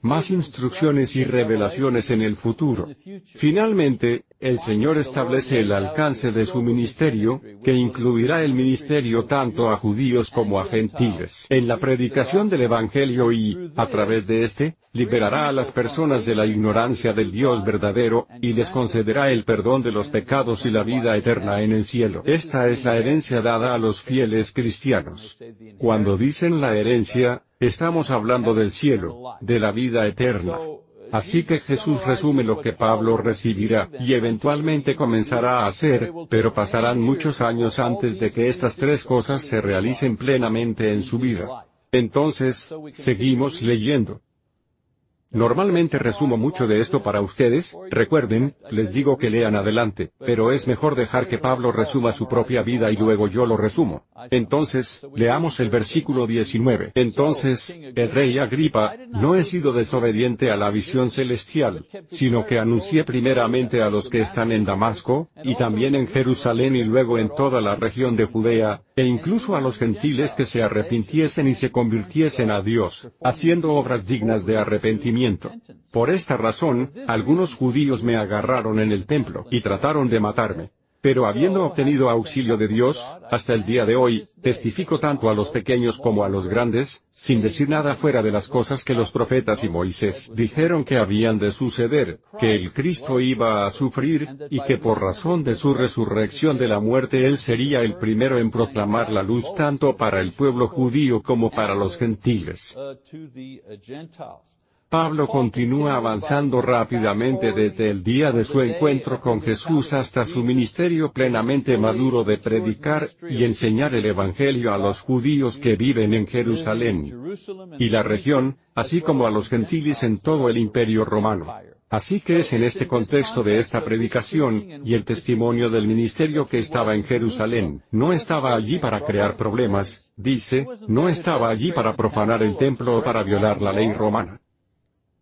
más 0.00 0.30
instrucciones 0.30 1.14
y 1.16 1.24
revelaciones 1.24 2.08
en 2.10 2.22
el 2.22 2.34
futuro. 2.34 2.88
Finalmente, 3.26 4.24
el 4.40 4.58
Señor 4.58 4.96
establece 4.96 5.60
el 5.60 5.70
alcance 5.70 6.32
de 6.32 6.46
su 6.46 6.62
ministerio, 6.62 7.42
que 7.62 7.72
incluirá 7.72 8.42
el 8.42 8.54
ministerio 8.54 9.24
tanto 9.24 9.70
a 9.70 9.76
judíos 9.76 10.30
como 10.30 10.58
a 10.60 10.66
gentiles. 10.66 11.46
En 11.50 11.68
la 11.68 11.78
predicación 11.78 12.48
del 12.48 12.62
Evangelio 12.62 13.32
y, 13.32 13.70
a 13.76 13.86
través 13.86 14.26
de 14.26 14.44
éste, 14.44 14.76
liberará 14.92 15.48
a 15.48 15.52
las 15.52 15.72
personas 15.72 16.24
de 16.24 16.34
la 16.34 16.46
ignorancia 16.46 17.12
del 17.12 17.30
Dios 17.32 17.64
verdadero, 17.64 18.26
y 18.40 18.52
les 18.52 18.70
concederá 18.70 19.30
el 19.30 19.44
perdón 19.44 19.82
de 19.82 19.92
los 19.92 20.08
pecados 20.08 20.66
y 20.66 20.70
la 20.70 20.82
vida 20.82 21.16
eterna 21.16 21.62
en 21.62 21.72
el 21.72 21.84
cielo. 21.84 22.22
Esta 22.24 22.68
es 22.68 22.84
la 22.84 22.96
herencia 22.96 23.42
dada 23.42 23.74
a 23.74 23.78
los 23.78 24.00
fieles 24.00 24.52
cristianos. 24.52 25.42
Cuando 25.78 26.16
dicen 26.16 26.60
la 26.60 26.76
herencia, 26.76 27.42
estamos 27.60 28.10
hablando 28.10 28.54
del 28.54 28.70
cielo, 28.70 29.36
de 29.40 29.60
la 29.60 29.72
vida 29.72 30.06
eterna. 30.06 30.58
Así 31.12 31.44
que 31.44 31.58
Jesús 31.58 32.04
resume 32.04 32.44
lo 32.44 32.60
que 32.60 32.72
Pablo 32.72 33.16
recibirá, 33.16 33.88
y 34.00 34.14
eventualmente 34.14 34.96
comenzará 34.96 35.60
a 35.60 35.66
hacer, 35.66 36.12
pero 36.28 36.52
pasarán 36.52 37.00
muchos 37.00 37.40
años 37.40 37.78
antes 37.78 38.18
de 38.20 38.30
que 38.30 38.48
estas 38.48 38.76
tres 38.76 39.04
cosas 39.04 39.42
se 39.42 39.60
realicen 39.60 40.16
plenamente 40.16 40.92
en 40.92 41.02
su 41.02 41.18
vida. 41.18 41.66
Entonces, 41.92 42.74
seguimos 42.92 43.62
leyendo. 43.62 44.20
Normalmente 45.30 45.98
resumo 45.98 46.38
mucho 46.38 46.66
de 46.66 46.80
esto 46.80 47.02
para 47.02 47.20
ustedes, 47.20 47.76
recuerden, 47.90 48.54
les 48.70 48.92
digo 48.92 49.18
que 49.18 49.28
lean 49.28 49.56
adelante, 49.56 50.12
pero 50.18 50.52
es 50.52 50.66
mejor 50.66 50.94
dejar 50.94 51.28
que 51.28 51.36
Pablo 51.36 51.70
resuma 51.70 52.12
su 52.12 52.26
propia 52.26 52.62
vida 52.62 52.90
y 52.90 52.96
luego 52.96 53.28
yo 53.28 53.44
lo 53.44 53.58
resumo. 53.58 54.06
Entonces, 54.30 55.06
leamos 55.14 55.60
el 55.60 55.68
versículo 55.68 56.26
19. 56.26 56.92
Entonces, 56.94 57.78
el 57.94 58.10
rey 58.10 58.38
Agripa, 58.38 58.94
no 59.10 59.34
he 59.34 59.44
sido 59.44 59.72
desobediente 59.74 60.50
a 60.50 60.56
la 60.56 60.70
visión 60.70 61.10
celestial, 61.10 61.86
sino 62.06 62.46
que 62.46 62.58
anuncié 62.58 63.04
primeramente 63.04 63.82
a 63.82 63.90
los 63.90 64.08
que 64.08 64.20
están 64.20 64.50
en 64.50 64.64
Damasco, 64.64 65.28
y 65.44 65.56
también 65.56 65.94
en 65.94 66.08
Jerusalén 66.08 66.74
y 66.74 66.84
luego 66.84 67.18
en 67.18 67.28
toda 67.28 67.60
la 67.60 67.76
región 67.76 68.16
de 68.16 68.24
Judea, 68.24 68.82
e 68.98 69.04
incluso 69.04 69.54
a 69.54 69.60
los 69.60 69.78
gentiles 69.78 70.34
que 70.34 70.44
se 70.44 70.60
arrepintiesen 70.60 71.46
y 71.46 71.54
se 71.54 71.70
convirtiesen 71.70 72.50
a 72.50 72.60
Dios, 72.62 73.08
haciendo 73.22 73.74
obras 73.74 74.06
dignas 74.06 74.44
de 74.44 74.58
arrepentimiento 74.58 75.52
por 75.92 76.10
esta 76.10 76.36
razón, 76.36 76.90
algunos 77.06 77.54
judíos 77.54 78.02
me 78.02 78.16
agarraron 78.16 78.80
en 78.80 78.92
el 78.92 79.06
templo 79.06 79.46
y 79.50 79.62
trataron 79.62 80.08
de 80.08 80.20
matarme. 80.20 80.70
Pero 81.08 81.24
habiendo 81.24 81.64
obtenido 81.64 82.10
auxilio 82.10 82.58
de 82.58 82.68
Dios, 82.68 83.02
hasta 83.30 83.54
el 83.54 83.64
día 83.64 83.86
de 83.86 83.96
hoy, 83.96 84.24
testifico 84.42 85.00
tanto 85.00 85.30
a 85.30 85.34
los 85.34 85.48
pequeños 85.48 85.96
como 85.96 86.22
a 86.22 86.28
los 86.28 86.46
grandes, 86.46 87.02
sin 87.12 87.40
decir 87.40 87.66
nada 87.66 87.94
fuera 87.94 88.22
de 88.22 88.30
las 88.30 88.46
cosas 88.46 88.84
que 88.84 88.92
los 88.92 89.10
profetas 89.10 89.64
y 89.64 89.70
Moisés 89.70 90.30
dijeron 90.34 90.84
que 90.84 90.98
habían 90.98 91.38
de 91.38 91.50
suceder, 91.52 92.20
que 92.38 92.54
el 92.54 92.74
Cristo 92.74 93.20
iba 93.20 93.64
a 93.64 93.70
sufrir, 93.70 94.28
y 94.50 94.60
que 94.60 94.76
por 94.76 95.00
razón 95.00 95.44
de 95.44 95.54
su 95.54 95.74
resurrección 95.74 96.58
de 96.58 96.68
la 96.68 96.78
muerte 96.78 97.24
Él 97.24 97.38
sería 97.38 97.80
el 97.80 97.94
primero 97.96 98.38
en 98.38 98.50
proclamar 98.50 99.10
la 99.10 99.22
luz 99.22 99.46
tanto 99.54 99.96
para 99.96 100.20
el 100.20 100.32
pueblo 100.32 100.68
judío 100.68 101.22
como 101.22 101.50
para 101.50 101.74
los 101.74 101.96
gentiles. 101.96 102.76
Pablo 104.88 105.26
continúa 105.28 105.96
avanzando 105.96 106.62
rápidamente 106.62 107.52
desde 107.52 107.90
el 107.90 108.02
día 108.02 108.32
de 108.32 108.42
su 108.42 108.62
encuentro 108.62 109.20
con 109.20 109.42
Jesús 109.42 109.92
hasta 109.92 110.24
su 110.24 110.42
ministerio 110.42 111.12
plenamente 111.12 111.76
maduro 111.76 112.24
de 112.24 112.38
predicar 112.38 113.06
y 113.28 113.44
enseñar 113.44 113.94
el 113.94 114.06
Evangelio 114.06 114.72
a 114.72 114.78
los 114.78 115.02
judíos 115.02 115.58
que 115.58 115.76
viven 115.76 116.14
en 116.14 116.26
Jerusalén 116.26 117.02
y 117.78 117.90
la 117.90 118.02
región, 118.02 118.56
así 118.74 119.02
como 119.02 119.26
a 119.26 119.30
los 119.30 119.50
gentiles 119.50 120.02
en 120.04 120.20
todo 120.20 120.48
el 120.48 120.56
imperio 120.56 121.04
romano. 121.04 121.54
Así 121.90 122.20
que 122.20 122.40
es 122.40 122.54
en 122.54 122.64
este 122.64 122.86
contexto 122.86 123.42
de 123.42 123.58
esta 123.58 123.84
predicación, 123.84 124.64
y 124.86 124.94
el 124.94 125.04
testimonio 125.04 125.68
del 125.68 125.86
ministerio 125.86 126.46
que 126.46 126.60
estaba 126.60 126.94
en 126.94 127.04
Jerusalén, 127.04 127.82
no 127.90 128.14
estaba 128.14 128.54
allí 128.54 128.78
para 128.78 129.00
crear 129.00 129.36
problemas, 129.36 130.12
dice, 130.16 130.66
no 130.86 131.10
estaba 131.10 131.50
allí 131.50 131.72
para 131.72 131.94
profanar 131.94 132.42
el 132.42 132.56
templo 132.56 132.96
o 132.96 133.02
para 133.02 133.22
violar 133.22 133.60
la 133.60 133.72
ley 133.72 133.92
romana. 133.92 134.40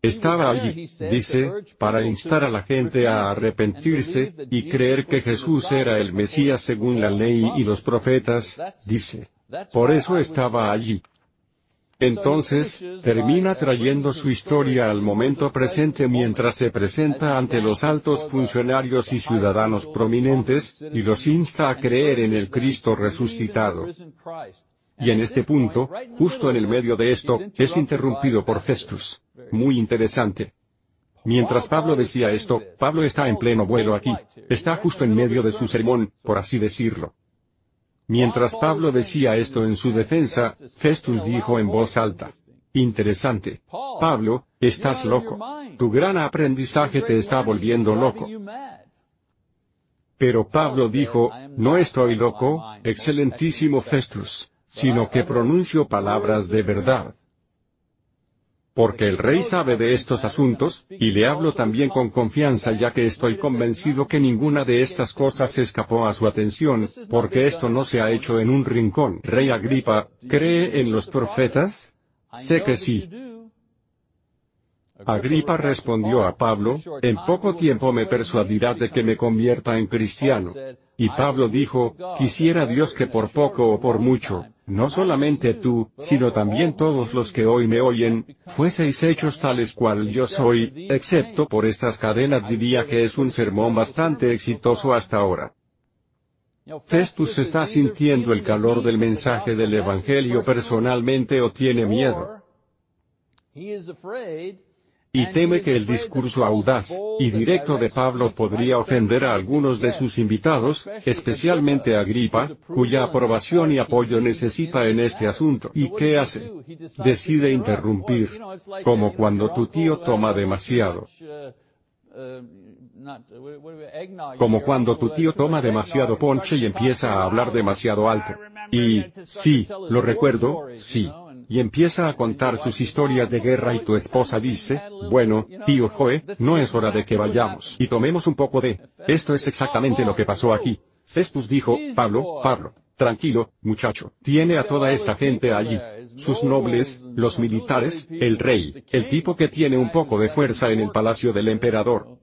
Estaba 0.07 0.51
allí, 0.51 0.87
dice, 1.11 1.53
para 1.79 2.05
instar 2.05 2.45
a 2.45 2.51
la 2.51 2.63
gente 2.63 3.07
a 3.07 3.31
arrepentirse, 3.31 4.35
y 4.51 4.69
creer 4.69 5.07
que 5.07 5.21
Jesús 5.21 5.71
era 5.73 5.99
el 5.99 6.13
Mesías 6.13 6.61
según 6.61 7.01
la 7.01 7.11
ley 7.11 7.51
y 7.57 7.65
los 7.65 7.81
profetas, 7.83 8.61
dice. 8.87 9.29
Por 9.73 9.91
eso 9.91 10.17
estaba 10.19 10.71
allí. 10.71 11.03
Entonces, 11.99 12.85
termina 13.03 13.55
trayendo 13.55 14.13
su 14.13 14.31
historia 14.31 14.91
al 14.91 15.01
momento 15.01 15.51
presente 15.51 16.07
mientras 16.09 16.57
se 16.57 16.71
presenta 16.71 17.39
ante 17.39 17.63
los 17.63 17.85
altos 17.85 18.29
funcionarios 18.29 19.13
y 19.15 19.19
ciudadanos 19.19 19.87
prominentes, 19.87 20.85
y 20.93 21.03
los 21.03 21.27
insta 21.27 21.71
a 21.71 21.77
creer 21.79 22.21
en 22.21 22.35
el 22.35 22.51
Cristo 22.51 22.95
resucitado. 22.95 23.87
Y 24.99 25.11
en 25.11 25.21
este 25.21 25.43
punto, 25.43 25.91
justo 26.19 26.51
en 26.51 26.57
el 26.57 26.69
medio 26.69 26.97
de 26.97 27.13
esto, 27.13 27.41
es 27.57 27.77
interrumpido 27.77 28.45
por 28.45 28.61
Festus. 28.61 29.23
Muy 29.53 29.79
interesante. 29.79 30.55
Mientras 31.25 31.69
Pablo 31.69 31.97
decía 31.97 32.31
esto, 32.31 32.61
Pablo 32.79 33.03
está 33.03 33.29
en 33.29 33.37
pleno 33.37 33.67
vuelo 33.67 33.95
aquí. 33.95 34.15
Está 34.49 34.77
justo 34.77 35.05
en 35.05 35.15
medio 35.15 35.43
de 35.43 35.53
su 35.53 35.67
sermón, 35.67 36.13
por 36.23 36.39
así 36.39 36.59
decirlo. 36.59 37.15
Mientras 38.07 38.55
Pablo 38.55 38.93
decía 38.93 39.37
esto 39.37 39.65
en 39.65 39.77
su 39.77 39.93
defensa, 39.93 40.57
Festus 40.79 41.25
dijo 41.25 41.59
en 41.59 41.67
voz 41.67 41.97
alta. 41.97 42.31
Interesante. 42.73 43.63
Pablo, 44.01 44.47
estás 44.61 45.05
loco. 45.05 45.39
Tu 45.77 45.91
gran 45.91 46.17
aprendizaje 46.17 47.03
te 47.03 47.19
está 47.19 47.43
volviendo 47.43 47.97
loco. 47.97 48.29
Pero 50.17 50.47
Pablo 50.47 50.89
dijo, 50.89 51.31
no 51.57 51.77
estoy 51.77 52.15
loco, 52.15 52.63
excelentísimo 52.85 53.81
Festus 53.81 54.51
sino 54.77 55.09
que 55.09 55.25
pronuncio 55.25 55.89
palabras 55.89 56.49
de 56.49 56.63
verdad. 56.63 57.15
Porque 58.77 59.09
el 59.09 59.17
rey 59.17 59.43
sabe 59.43 59.79
de 59.79 59.95
estos 59.95 60.27
asuntos, 60.27 60.87
y 60.91 61.13
le 61.13 61.27
hablo 61.27 61.53
también 61.53 61.89
con 61.89 62.11
confianza 62.11 62.73
ya 62.73 62.93
que 62.93 63.07
estoy 63.07 63.39
convencido 63.39 64.07
que 64.07 64.21
ninguna 64.21 64.67
de 64.67 64.83
estas 64.83 65.15
cosas 65.15 65.57
escapó 65.57 66.07
a 66.07 66.13
su 66.13 66.27
atención, 66.27 66.87
porque 67.09 67.47
esto 67.47 67.71
no 67.71 67.87
se 67.87 68.03
ha 68.03 68.11
hecho 68.11 68.39
en 68.39 68.51
un 68.51 68.67
rincón. 68.67 69.21
Rey 69.23 69.49
Agripa, 69.49 70.09
¿cree 70.29 70.79
en 70.79 70.93
los 70.93 71.09
profetas? 71.09 71.95
Sé 72.37 72.63
que 72.65 72.77
sí. 72.77 73.09
Agripa 75.07 75.57
respondió 75.57 76.25
a 76.25 76.37
Pablo, 76.37 76.75
en 77.01 77.17
poco 77.27 77.57
tiempo 77.57 77.95
me 77.95 78.05
persuadirá 78.05 78.75
de 78.75 78.91
que 78.91 79.03
me 79.03 79.17
convierta 79.17 79.79
en 79.79 79.87
cristiano. 79.87 80.53
Y 80.99 81.09
Pablo 81.09 81.49
dijo, 81.49 81.97
quisiera 82.19 82.67
Dios 82.67 82.93
que 82.93 83.07
por 83.07 83.31
poco 83.31 83.71
o 83.71 83.81
por 83.81 84.01
mucho, 84.01 84.45
no 84.67 84.91
solamente 84.91 85.55
tú, 85.55 85.91
sino 85.99 86.33
también 86.33 86.77
todos 86.77 87.15
los 87.15 87.33
que 87.33 87.47
hoy 87.47 87.67
me 87.67 87.81
oyen, 87.81 88.37
fueseis 88.47 89.03
hechos 89.03 89.39
tales 89.39 89.73
cual 89.73 90.09
yo 90.09 90.27
soy, 90.27 90.87
excepto 90.91 91.49
por 91.49 91.67
estas 91.67 91.99
cadenas 91.99 92.49
diría 92.49 92.85
que 92.85 93.05
es 93.05 93.17
un 93.17 93.33
sermón 93.33 93.75
bastante 93.75 94.33
exitoso 94.33 94.93
hasta 94.93 95.19
ahora. 95.19 95.55
Festus 96.87 97.39
está 97.39 97.65
sintiendo 97.67 98.33
el 98.33 98.43
calor 98.43 98.83
del 98.83 98.99
mensaje 98.99 99.55
del 99.55 99.73
Evangelio 99.75 100.43
personalmente 100.43 101.41
o 101.41 101.53
tiene 101.53 101.87
miedo 101.87 102.43
y 105.13 105.33
teme 105.33 105.63
que 105.63 105.75
el 105.75 105.87
discurso 105.87 106.45
audaz 106.45 106.95
y 107.19 107.31
directo 107.31 107.79
de 107.79 107.89
Pablo 107.89 108.35
podría 108.35 108.79
ofender 108.79 109.25
a 109.25 109.35
algunos 109.35 109.81
de 109.81 109.93
sus 109.93 110.19
invitados, 110.19 110.89
especialmente 111.05 111.97
a 111.97 112.01
Agripa, 112.01 112.51
cuya 112.67 113.05
aprobación 113.05 113.73
y 113.73 113.79
apoyo 113.79 114.21
necesita 114.21 114.87
en 114.87 115.01
este 115.01 115.27
asunto. 115.27 115.71
¿Y 115.75 115.91
qué 115.91 116.19
hace? 116.19 116.53
Decide 117.03 117.51
interrumpir. 117.51 118.39
Como 118.85 119.15
cuando 119.15 119.53
tu 119.53 119.69
tío 119.69 119.99
toma 120.01 120.35
demasiado. 120.35 121.07
Como 124.39 124.63
cuando 124.63 124.99
tu 124.99 125.11
tío 125.11 125.33
toma 125.33 125.63
demasiado 125.63 126.19
ponche 126.19 126.57
y 126.57 126.67
empieza 126.67 127.15
a 127.15 127.25
hablar 127.25 127.53
demasiado 127.53 128.11
alto. 128.11 128.35
Y, 128.71 129.05
sí, 129.25 129.67
lo 129.89 130.03
recuerdo, 130.03 130.69
sí 130.77 131.11
y 131.49 131.61
empieza 131.61 132.09
a 132.09 132.17
contar 132.17 132.59
sus 132.59 132.81
historias 132.81 133.31
de 133.31 133.41
guerra 133.41 133.75
y 133.75 133.81
tu 133.81 133.97
esposa 133.97 134.41
dice, 134.41 134.81
bueno, 135.11 135.47
tío 135.65 135.89
Joe, 135.89 136.25
no 136.39 136.59
es 136.59 136.75
hora 136.75 136.91
de 136.91 137.05
que 137.05 137.17
vayamos 137.17 137.77
y 137.79 137.87
tomemos 137.89 138.27
un 138.27 138.35
poco 138.35 138.61
de... 138.61 138.81
Esto 139.07 139.35
es 139.35 139.47
exactamente 139.47 140.05
lo 140.05 140.15
que 140.15 140.25
pasó 140.25 140.53
aquí. 140.53 140.81
Festus 141.05 141.49
dijo, 141.49 141.79
Pablo, 141.95 142.41
Pablo, 142.43 142.75
tranquilo, 142.97 143.53
muchacho, 143.63 144.13
tiene 144.23 144.59
a 144.59 144.65
toda 144.65 144.91
esa 144.93 145.15
gente 145.15 145.53
allí. 145.53 145.79
Sus 146.17 146.43
nobles, 146.43 147.01
los 147.15 147.39
militares, 147.39 148.09
el 148.11 148.39
rey, 148.39 148.85
el 148.91 149.09
tipo 149.09 149.37
que 149.37 149.49
tiene 149.49 149.79
un 149.79 149.91
poco 149.91 150.19
de 150.19 150.29
fuerza 150.29 150.71
en 150.71 150.81
el 150.81 150.91
palacio 150.91 151.33
del 151.33 151.49
emperador. 151.49 152.19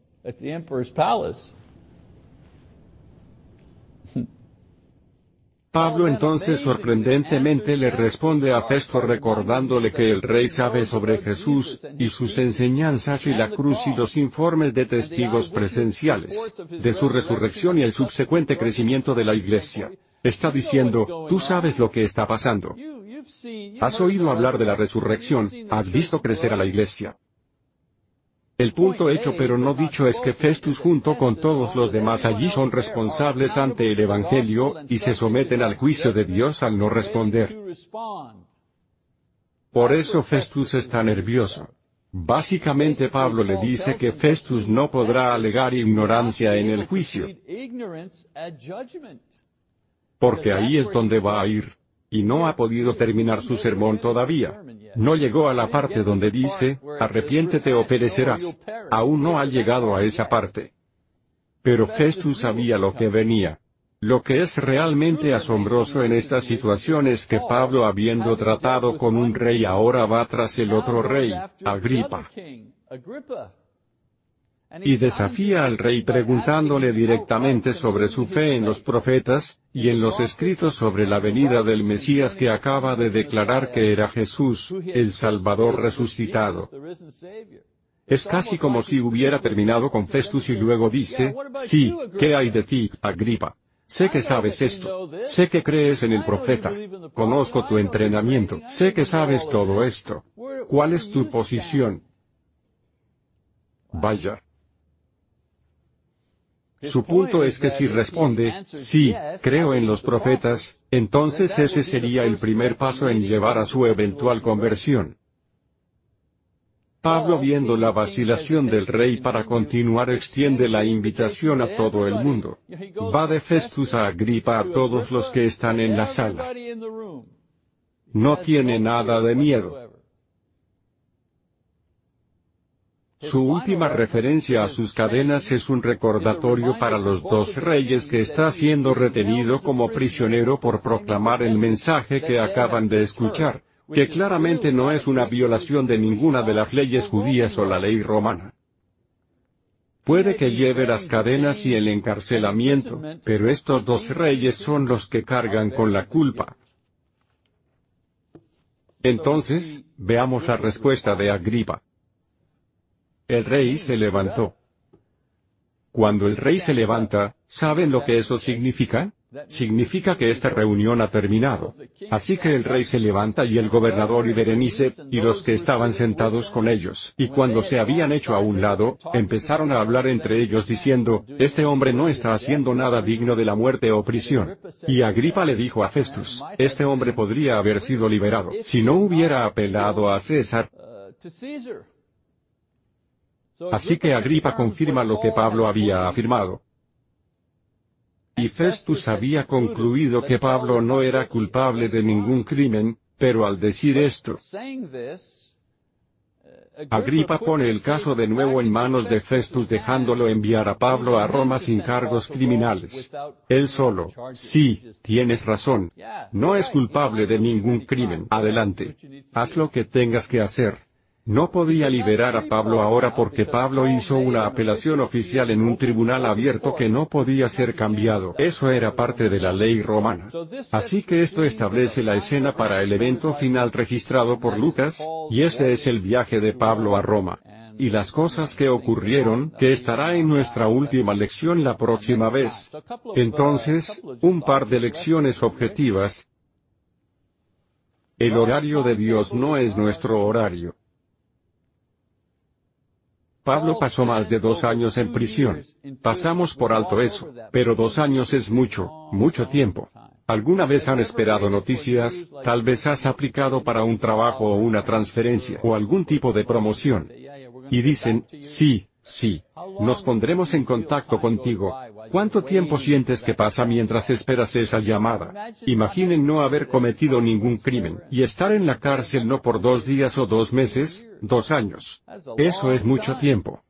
Pablo 5.73 6.07
entonces 6.07 6.59
sorprendentemente 6.59 7.75
le 7.77 7.89
responde 7.89 8.51
a 8.51 8.61
Festo 8.61 9.01
recordándole 9.01 9.91
que 9.91 10.11
el 10.11 10.21
rey 10.21 10.47
sabe 10.47 10.85
sobre 10.85 11.17
Jesús, 11.17 11.83
y 11.97 12.09
sus 12.09 12.37
enseñanzas 12.37 13.25
y 13.25 13.33
la 13.33 13.49
cruz 13.49 13.87
y 13.87 13.95
los 13.95 14.15
informes 14.15 14.75
de 14.75 14.85
testigos 14.85 15.49
presenciales, 15.49 16.63
de 16.69 16.93
su 16.93 17.09
resurrección 17.09 17.79
y 17.79 17.81
el 17.81 17.91
subsecuente 17.91 18.55
crecimiento 18.55 19.15
de 19.15 19.25
la 19.25 19.33
iglesia. 19.33 19.89
Está 20.21 20.51
diciendo, 20.51 21.25
tú 21.27 21.39
sabes 21.39 21.79
lo 21.79 21.89
que 21.89 22.03
está 22.03 22.27
pasando. 22.27 22.75
Has 23.81 23.99
oído 23.99 24.29
hablar 24.29 24.59
de 24.59 24.65
la 24.65 24.75
resurrección, 24.75 25.49
has 25.71 25.91
visto 25.91 26.21
crecer 26.21 26.53
a 26.53 26.55
la 26.55 26.67
iglesia. 26.67 27.17
El 28.57 28.73
punto 28.73 29.09
hecho 29.09 29.33
pero 29.35 29.57
no 29.57 29.73
dicho 29.73 30.07
es 30.07 30.21
que 30.21 30.33
Festus 30.33 30.77
junto 30.77 31.17
con 31.17 31.35
todos 31.35 31.75
los 31.75 31.91
demás 31.91 32.25
allí 32.25 32.49
son 32.49 32.71
responsables 32.71 33.57
ante 33.57 33.91
el 33.91 33.99
Evangelio, 33.99 34.75
y 34.87 34.99
se 34.99 35.15
someten 35.15 35.63
al 35.63 35.75
juicio 35.75 36.13
de 36.13 36.25
Dios 36.25 36.61
al 36.61 36.77
no 36.77 36.89
responder. 36.89 37.55
Por 39.71 39.91
eso 39.91 40.21
Festus 40.21 40.75
está 40.75 41.01
nervioso. 41.01 41.67
Básicamente 42.11 43.09
Pablo 43.09 43.43
le 43.43 43.57
dice 43.57 43.95
que 43.95 44.11
Festus 44.11 44.67
no 44.67 44.91
podrá 44.91 45.33
alegar 45.33 45.73
ignorancia 45.73 46.55
en 46.55 46.67
el 46.67 46.85
juicio. 46.85 47.27
Porque 50.19 50.53
ahí 50.53 50.77
es 50.77 50.91
donde 50.91 51.19
va 51.19 51.41
a 51.41 51.47
ir 51.47 51.75
y 52.11 52.21
no 52.21 52.47
ha 52.47 52.55
podido 52.55 52.95
terminar 52.95 53.41
su 53.41 53.57
sermón 53.57 53.97
todavía. 53.97 54.61
No 54.95 55.15
llegó 55.15 55.49
a 55.49 55.53
la 55.53 55.67
parte 55.69 56.03
donde 56.03 56.31
dice, 56.31 56.79
arrepiéntete 56.99 57.73
o 57.73 57.85
perecerás. 57.87 58.57
Aún 58.91 59.23
no 59.23 59.39
ha 59.39 59.45
llegado 59.45 59.95
a 59.95 60.03
esa 60.03 60.29
parte. 60.29 60.73
Pero 61.61 61.87
Festus 61.87 62.39
sabía 62.39 62.77
lo 62.77 62.93
que 62.93 63.07
venía. 63.07 63.59
Lo 63.99 64.21
que 64.21 64.41
es 64.41 64.57
realmente 64.57 65.33
asombroso 65.33 66.03
en 66.03 66.11
esta 66.11 66.41
situación 66.41 67.07
es 67.07 67.25
que 67.25 67.39
Pablo 67.39 67.85
habiendo 67.85 68.35
tratado 68.35 68.97
con 68.97 69.15
un 69.15 69.33
rey 69.33 69.63
ahora 69.63 70.05
va 70.05 70.25
tras 70.25 70.59
el 70.59 70.73
otro 70.73 71.01
rey, 71.01 71.33
Agripa 71.63 72.27
y 74.81 74.97
desafía 74.97 75.65
al 75.65 75.77
rey 75.77 76.01
preguntándole 76.01 76.91
directamente 76.91 77.73
sobre 77.73 78.07
su 78.07 78.25
fe 78.25 78.55
en 78.55 78.65
los 78.65 78.79
profetas, 78.79 79.61
y 79.71 79.89
en 79.89 79.99
los 79.99 80.19
escritos 80.19 80.75
sobre 80.75 81.07
la 81.07 81.19
venida 81.19 81.63
del 81.63 81.83
Mesías 81.83 82.35
que 82.35 82.49
acaba 82.49 82.95
de 82.95 83.09
declarar 83.09 83.71
que 83.71 83.91
era 83.91 84.07
Jesús, 84.07 84.73
el 84.85 85.11
Salvador 85.11 85.81
resucitado. 85.81 86.69
Es 88.05 88.27
casi 88.27 88.57
como 88.57 88.83
si 88.83 88.99
hubiera 88.99 89.39
terminado 89.39 89.89
con 89.89 90.05
Festus 90.07 90.49
y 90.49 90.55
luego 90.55 90.89
dice, 90.89 91.35
sí, 91.55 91.95
¿qué 92.19 92.35
hay 92.35 92.49
de 92.49 92.63
ti, 92.63 92.89
Agripa? 93.01 93.55
Sé 93.85 94.09
que 94.09 94.21
sabes 94.21 94.61
esto. 94.61 95.09
Sé 95.25 95.49
que 95.49 95.61
crees 95.61 96.03
en 96.03 96.13
el 96.13 96.23
profeta. 96.23 96.73
Conozco 97.13 97.65
tu 97.67 97.77
entrenamiento. 97.77 98.59
Sé 98.67 98.93
que 98.93 99.05
sabes 99.05 99.47
todo 99.47 99.83
esto. 99.83 100.23
¿Cuál 100.67 100.93
es 100.93 101.11
tu 101.11 101.29
posición? 101.29 102.03
Vaya. 103.91 104.41
Su 106.83 107.03
punto 107.03 107.43
es 107.43 107.59
que 107.59 107.69
si 107.69 107.87
responde, 107.87 108.53
sí, 108.65 109.15
creo 109.41 109.73
en 109.73 109.87
los 109.87 110.01
profetas, 110.01 110.85
entonces 110.91 111.57
ese 111.59 111.83
sería 111.83 112.23
el 112.23 112.37
primer 112.37 112.77
paso 112.77 113.09
en 113.09 113.21
llevar 113.21 113.57
a 113.57 113.65
su 113.65 113.85
eventual 113.85 114.41
conversión. 114.41 115.17
Pablo 117.03 117.37
viendo 117.37 117.75
la 117.75 117.91
vacilación 117.91 118.67
del 118.67 118.87
rey 118.87 119.19
para 119.19 119.45
continuar 119.45 120.09
extiende 120.09 120.69
la 120.69 120.85
invitación 120.85 121.61
a 121.61 121.67
todo 121.67 122.07
el 122.07 122.15
mundo. 122.15 122.59
Va 123.13 123.27
de 123.27 123.41
Festus 123.41 123.93
a 123.93 124.07
Agripa 124.07 124.57
a 124.57 124.63
todos 124.63 125.11
los 125.11 125.29
que 125.29 125.43
están 125.43 125.81
en 125.81 125.97
la 125.97 126.07
sala. 126.07 126.53
No 128.13 128.37
tiene 128.37 128.79
nada 128.79 129.19
de 129.19 129.35
miedo. 129.35 129.82
Su 133.23 133.43
última 133.43 133.87
referencia 133.87 134.63
a 134.63 134.69
sus 134.69 134.93
cadenas 134.93 135.51
es 135.51 135.69
un 135.69 135.81
recordatorio 135.81 136.77
para 136.77 136.97
los 136.97 137.23
dos 137.23 137.55
reyes 137.55 138.07
que 138.07 138.19
está 138.19 138.51
siendo 138.51 138.93
retenido 138.93 139.61
como 139.61 139.89
prisionero 139.89 140.59
por 140.59 140.81
proclamar 140.81 141.41
el 141.41 141.57
mensaje 141.57 142.21
que 142.21 142.39
acaban 142.39 142.89
de 142.89 143.01
escuchar, 143.01 143.63
que 143.91 144.09
claramente 144.09 144.73
no 144.73 144.91
es 144.91 145.07
una 145.07 145.25
violación 145.25 145.87
de 145.87 145.97
ninguna 145.97 146.43
de 146.43 146.53
las 146.53 146.73
leyes 146.73 147.07
judías 147.07 147.57
o 147.57 147.65
la 147.65 147.79
ley 147.79 148.03
romana. 148.03 148.53
Puede 150.03 150.35
que 150.35 150.51
lleve 150.51 150.85
las 150.85 151.05
cadenas 151.05 151.65
y 151.65 151.75
el 151.75 151.87
encarcelamiento, 151.87 153.01
pero 153.23 153.49
estos 153.49 153.85
dos 153.85 154.09
reyes 154.09 154.55
son 154.55 154.85
los 154.85 155.07
que 155.07 155.23
cargan 155.23 155.71
con 155.71 155.93
la 155.93 156.07
culpa. 156.07 156.57
Entonces, 159.01 159.83
veamos 159.97 160.45
la 160.47 160.57
respuesta 160.57 161.15
de 161.15 161.31
Agripa. 161.31 161.81
El 163.33 163.45
rey 163.45 163.79
se 163.79 163.97
levantó. 163.97 164.53
Cuando 165.91 166.27
el 166.27 166.37
rey 166.37 166.59
se 166.59 166.75
levanta, 166.75 167.35
¿saben 167.47 167.89
lo 167.89 168.05
que 168.05 168.19
eso 168.19 168.37
significa? 168.37 169.11
Significa 169.47 170.15
que 170.19 170.29
esta 170.29 170.51
reunión 170.51 171.01
ha 171.01 171.07
terminado. 171.07 171.73
Así 172.11 172.37
que 172.37 172.53
el 172.53 172.63
rey 172.63 172.83
se 172.83 172.99
levanta 172.99 173.43
y 173.43 173.57
el 173.57 173.69
gobernador 173.69 174.29
y 174.29 174.33
Berenice, 174.33 174.91
y 175.09 175.19
los 175.19 175.41
que 175.41 175.55
estaban 175.55 175.93
sentados 175.93 176.51
con 176.51 176.67
ellos, 176.67 177.15
y 177.17 177.29
cuando 177.29 177.63
se 177.63 177.79
habían 177.79 178.11
hecho 178.11 178.35
a 178.35 178.39
un 178.39 178.61
lado, 178.61 178.99
empezaron 179.15 179.71
a 179.71 179.79
hablar 179.79 180.05
entre 180.05 180.39
ellos 180.39 180.67
diciendo, 180.67 181.25
este 181.39 181.65
hombre 181.65 181.91
no 181.91 182.09
está 182.09 182.35
haciendo 182.35 182.75
nada 182.75 183.01
digno 183.01 183.35
de 183.35 183.45
la 183.45 183.55
muerte 183.55 183.91
o 183.91 184.03
prisión. 184.03 184.59
Y 184.87 185.01
Agripa 185.01 185.43
le 185.43 185.55
dijo 185.55 185.83
a 185.83 185.89
Festus, 185.89 186.43
este 186.59 186.85
hombre 186.85 187.13
podría 187.13 187.57
haber 187.57 187.81
sido 187.81 188.07
liberado 188.07 188.51
si 188.61 188.83
no 188.83 188.93
hubiera 188.93 189.43
apelado 189.43 190.13
a 190.13 190.19
César. 190.19 190.69
Así 193.71 193.97
que 193.97 194.13
Agripa 194.13 194.55
confirma 194.55 195.03
lo 195.03 195.19
que 195.19 195.31
Pablo 195.31 195.67
había 195.67 196.07
afirmado. 196.07 196.61
Y 198.35 198.49
Festus 198.49 199.07
había 199.07 199.45
concluido 199.45 200.21
que 200.21 200.39
Pablo 200.39 200.81
no 200.81 201.01
era 201.01 201.27
culpable 201.27 201.87
de 201.87 202.01
ningún 202.01 202.43
crimen, 202.43 202.97
pero 203.17 203.45
al 203.45 203.59
decir 203.59 203.97
esto, 203.97 204.37
Agripa 206.89 207.37
pone 207.37 207.69
el 207.69 207.81
caso 207.81 208.15
de 208.15 208.27
nuevo 208.27 208.59
en 208.59 208.71
manos 208.71 209.07
de 209.07 209.19
Festus 209.19 209.69
dejándolo 209.69 210.27
enviar 210.27 210.67
a 210.67 210.77
Pablo 210.77 211.19
a 211.19 211.27
Roma 211.27 211.59
sin 211.59 211.81
cargos 211.81 212.27
criminales. 212.27 213.11
Él 213.47 213.69
solo, 213.69 214.07
sí, 214.33 214.91
tienes 215.03 215.45
razón. 215.45 215.91
No 216.31 216.55
es 216.55 216.69
culpable 216.69 217.27
de 217.27 217.37
ningún 217.37 217.81
crimen. 217.81 218.25
Adelante. 218.31 218.95
Haz 219.33 219.55
lo 219.55 219.69
que 219.69 219.85
tengas 219.85 220.27
que 220.27 220.41
hacer. 220.41 220.79
No 221.25 221.51
podía 221.51 221.89
liberar 221.89 222.35
a 222.35 222.49
Pablo 222.49 222.81
ahora 222.81 223.15
porque 223.15 223.45
Pablo 223.45 223.87
hizo 223.87 224.17
una 224.17 224.45
apelación 224.45 224.99
oficial 224.99 225.51
en 225.51 225.61
un 225.61 225.77
tribunal 225.77 226.25
abierto 226.25 226.75
que 226.75 226.89
no 226.89 227.07
podía 227.07 227.47
ser 227.47 227.75
cambiado. 227.75 228.35
Eso 228.37 228.69
era 228.69 228.93
parte 228.93 229.29
de 229.29 229.39
la 229.39 229.53
ley 229.53 229.81
romana. 229.81 230.27
Así 230.73 231.03
que 231.03 231.23
esto 231.23 231.45
establece 231.45 232.03
la 232.03 232.15
escena 232.15 232.57
para 232.57 232.83
el 232.83 232.91
evento 232.91 233.33
final 233.33 233.71
registrado 233.71 234.37
por 234.37 234.59
Lucas, 234.59 235.07
y 235.29 235.43
ese 235.43 235.71
es 235.71 235.87
el 235.87 236.01
viaje 236.01 236.41
de 236.41 236.51
Pablo 236.51 236.97
a 236.97 237.01
Roma. 237.01 237.39
Y 237.77 237.89
las 237.89 238.11
cosas 238.11 238.57
que 238.57 238.67
ocurrieron, 238.67 239.51
que 239.57 239.71
estará 239.71 240.17
en 240.17 240.27
nuestra 240.27 240.67
última 240.67 241.13
lección 241.13 241.63
la 241.63 241.77
próxima 241.77 242.29
vez. 242.29 242.69
Entonces, 243.15 244.03
un 244.19 244.41
par 244.41 244.67
de 244.67 244.81
lecciones 244.81 245.41
objetivas. 245.41 246.27
El 248.19 248.35
horario 248.35 248.83
de 248.83 248.97
Dios 248.97 249.33
no 249.33 249.55
es 249.55 249.77
nuestro 249.77 250.21
horario. 250.25 250.75
Pablo 253.43 253.77
pasó 253.77 254.05
más 254.05 254.29
de 254.29 254.39
dos 254.39 254.63
años 254.63 254.97
en 254.97 255.11
prisión. 255.11 255.61
Pasamos 256.01 256.55
por 256.55 256.71
alto 256.71 257.01
eso, 257.01 257.33
pero 257.51 257.75
dos 257.75 257.99
años 257.99 258.33
es 258.33 258.49
mucho, 258.49 258.89
mucho 259.11 259.47
tiempo. 259.47 259.89
¿Alguna 260.25 260.65
vez 260.65 260.87
han 260.87 260.99
esperado 260.99 261.49
noticias? 261.49 262.29
Tal 262.43 262.63
vez 262.63 262.87
has 262.87 263.05
aplicado 263.05 263.63
para 263.63 263.83
un 263.83 263.97
trabajo 263.97 264.45
o 264.45 264.55
una 264.55 264.83
transferencia 264.83 265.59
o 265.63 265.75
algún 265.75 266.05
tipo 266.05 266.31
de 266.31 266.45
promoción. 266.45 267.09
Y 267.69 267.81
dicen, 267.81 268.25
sí, 268.41 268.87
sí, 269.01 269.43
nos 269.81 270.01
pondremos 270.01 270.53
en 270.53 270.63
contacto 270.63 271.19
contigo. 271.19 271.75
¿Cuánto 272.11 272.43
tiempo 272.43 272.77
sientes 272.77 273.23
que 273.23 273.33
pasa 273.33 273.65
mientras 273.65 274.09
esperas 274.09 274.55
esa 274.55 274.79
llamada? 274.79 275.53
Imaginen 275.65 276.25
no 276.25 276.41
haber 276.41 276.67
cometido 276.67 277.21
ningún 277.21 277.57
crimen 277.57 277.99
y 278.09 278.23
estar 278.23 278.51
en 278.51 278.65
la 278.65 278.79
cárcel 278.79 279.27
no 279.27 279.41
por 279.41 279.61
dos 279.61 279.85
días 279.85 280.17
o 280.17 280.25
dos 280.25 280.53
meses, 280.53 281.07
dos 281.21 281.51
años. 281.51 282.03
Eso 282.37 282.71
es 282.71 282.83
mucho 282.83 283.17
tiempo. 283.17 283.63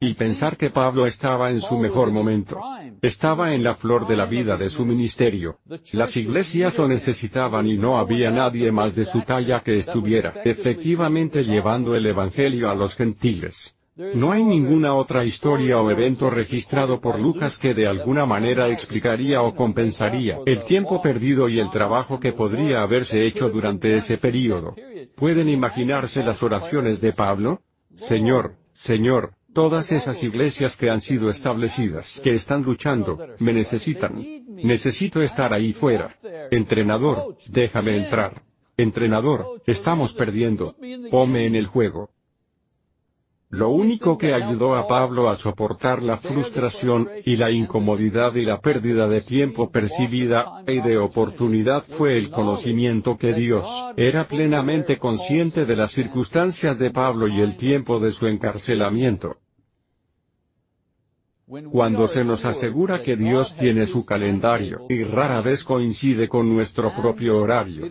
Y 0.00 0.14
pensar 0.14 0.56
que 0.58 0.70
Pablo 0.70 1.06
estaba 1.06 1.50
en 1.50 1.62
su 1.62 1.78
mejor 1.78 2.12
momento. 2.12 2.60
Estaba 3.00 3.54
en 3.54 3.64
la 3.64 3.74
flor 3.74 4.06
de 4.06 4.16
la 4.16 4.26
vida 4.26 4.56
de 4.56 4.68
su 4.68 4.84
ministerio. 4.84 5.60
Las 5.92 6.16
iglesias 6.16 6.76
lo 6.76 6.88
necesitaban 6.88 7.66
y 7.66 7.78
no 7.78 7.96
había 7.98 8.30
nadie 8.30 8.70
más 8.70 8.94
de 8.94 9.06
su 9.06 9.22
talla 9.22 9.62
que 9.62 9.78
estuviera 9.78 10.34
efectivamente 10.44 11.42
llevando 11.42 11.94
el 11.94 12.04
Evangelio 12.04 12.68
a 12.68 12.74
los 12.74 12.96
gentiles. 12.96 13.76
No 13.96 14.32
hay 14.32 14.42
ninguna 14.42 14.94
otra 14.94 15.24
historia 15.24 15.80
o 15.80 15.88
evento 15.88 16.28
registrado 16.28 17.00
por 17.00 17.20
Lucas 17.20 17.58
que 17.58 17.74
de 17.74 17.86
alguna 17.86 18.26
manera 18.26 18.68
explicaría 18.68 19.40
o 19.42 19.54
compensaría 19.54 20.38
el 20.46 20.64
tiempo 20.64 21.00
perdido 21.00 21.48
y 21.48 21.60
el 21.60 21.70
trabajo 21.70 22.18
que 22.18 22.32
podría 22.32 22.82
haberse 22.82 23.24
hecho 23.24 23.48
durante 23.50 23.94
ese 23.94 24.16
período. 24.16 24.74
¿Pueden 25.14 25.48
imaginarse 25.48 26.24
las 26.24 26.42
oraciones 26.42 27.00
de 27.00 27.12
Pablo? 27.12 27.62
Señor, 27.94 28.56
Señor, 28.72 29.34
todas 29.52 29.92
esas 29.92 30.24
iglesias 30.24 30.76
que 30.76 30.90
han 30.90 31.00
sido 31.00 31.30
establecidas, 31.30 32.20
que 32.24 32.34
están 32.34 32.62
luchando, 32.62 33.16
me 33.38 33.52
necesitan. 33.52 34.24
Necesito 34.48 35.22
estar 35.22 35.54
ahí 35.54 35.72
fuera. 35.72 36.16
Entrenador, 36.50 37.36
déjame 37.48 37.96
entrar. 37.96 38.42
Entrenador, 38.76 39.62
estamos 39.68 40.14
perdiendo. 40.14 40.74
Pome 41.12 41.46
en 41.46 41.54
el 41.54 41.66
juego. 41.66 42.10
Lo 43.54 43.68
único 43.68 44.18
que 44.18 44.34
ayudó 44.34 44.74
a 44.74 44.88
Pablo 44.88 45.30
a 45.30 45.36
soportar 45.36 46.02
la 46.02 46.16
frustración, 46.16 47.08
y 47.24 47.36
la 47.36 47.52
incomodidad 47.52 48.34
y 48.34 48.44
la 48.44 48.60
pérdida 48.60 49.06
de 49.06 49.20
tiempo 49.20 49.70
percibida, 49.70 50.64
y 50.66 50.80
de 50.80 50.98
oportunidad 50.98 51.84
fue 51.84 52.18
el 52.18 52.30
conocimiento 52.30 53.16
que 53.16 53.32
Dios 53.32 53.64
era 53.96 54.24
plenamente 54.24 54.96
consciente 54.96 55.66
de 55.66 55.76
las 55.76 55.92
circunstancias 55.92 56.76
de 56.76 56.90
Pablo 56.90 57.28
y 57.28 57.42
el 57.42 57.56
tiempo 57.56 58.00
de 58.00 58.10
su 58.10 58.26
encarcelamiento. 58.26 59.36
Cuando 61.70 62.08
se 62.08 62.24
nos 62.24 62.44
asegura 62.44 63.04
que 63.04 63.14
Dios 63.16 63.54
tiene 63.54 63.86
su 63.86 64.04
calendario, 64.04 64.86
y 64.88 65.04
rara 65.04 65.40
vez 65.42 65.62
coincide 65.62 66.28
con 66.28 66.52
nuestro 66.52 66.90
propio 66.92 67.38
horario, 67.38 67.86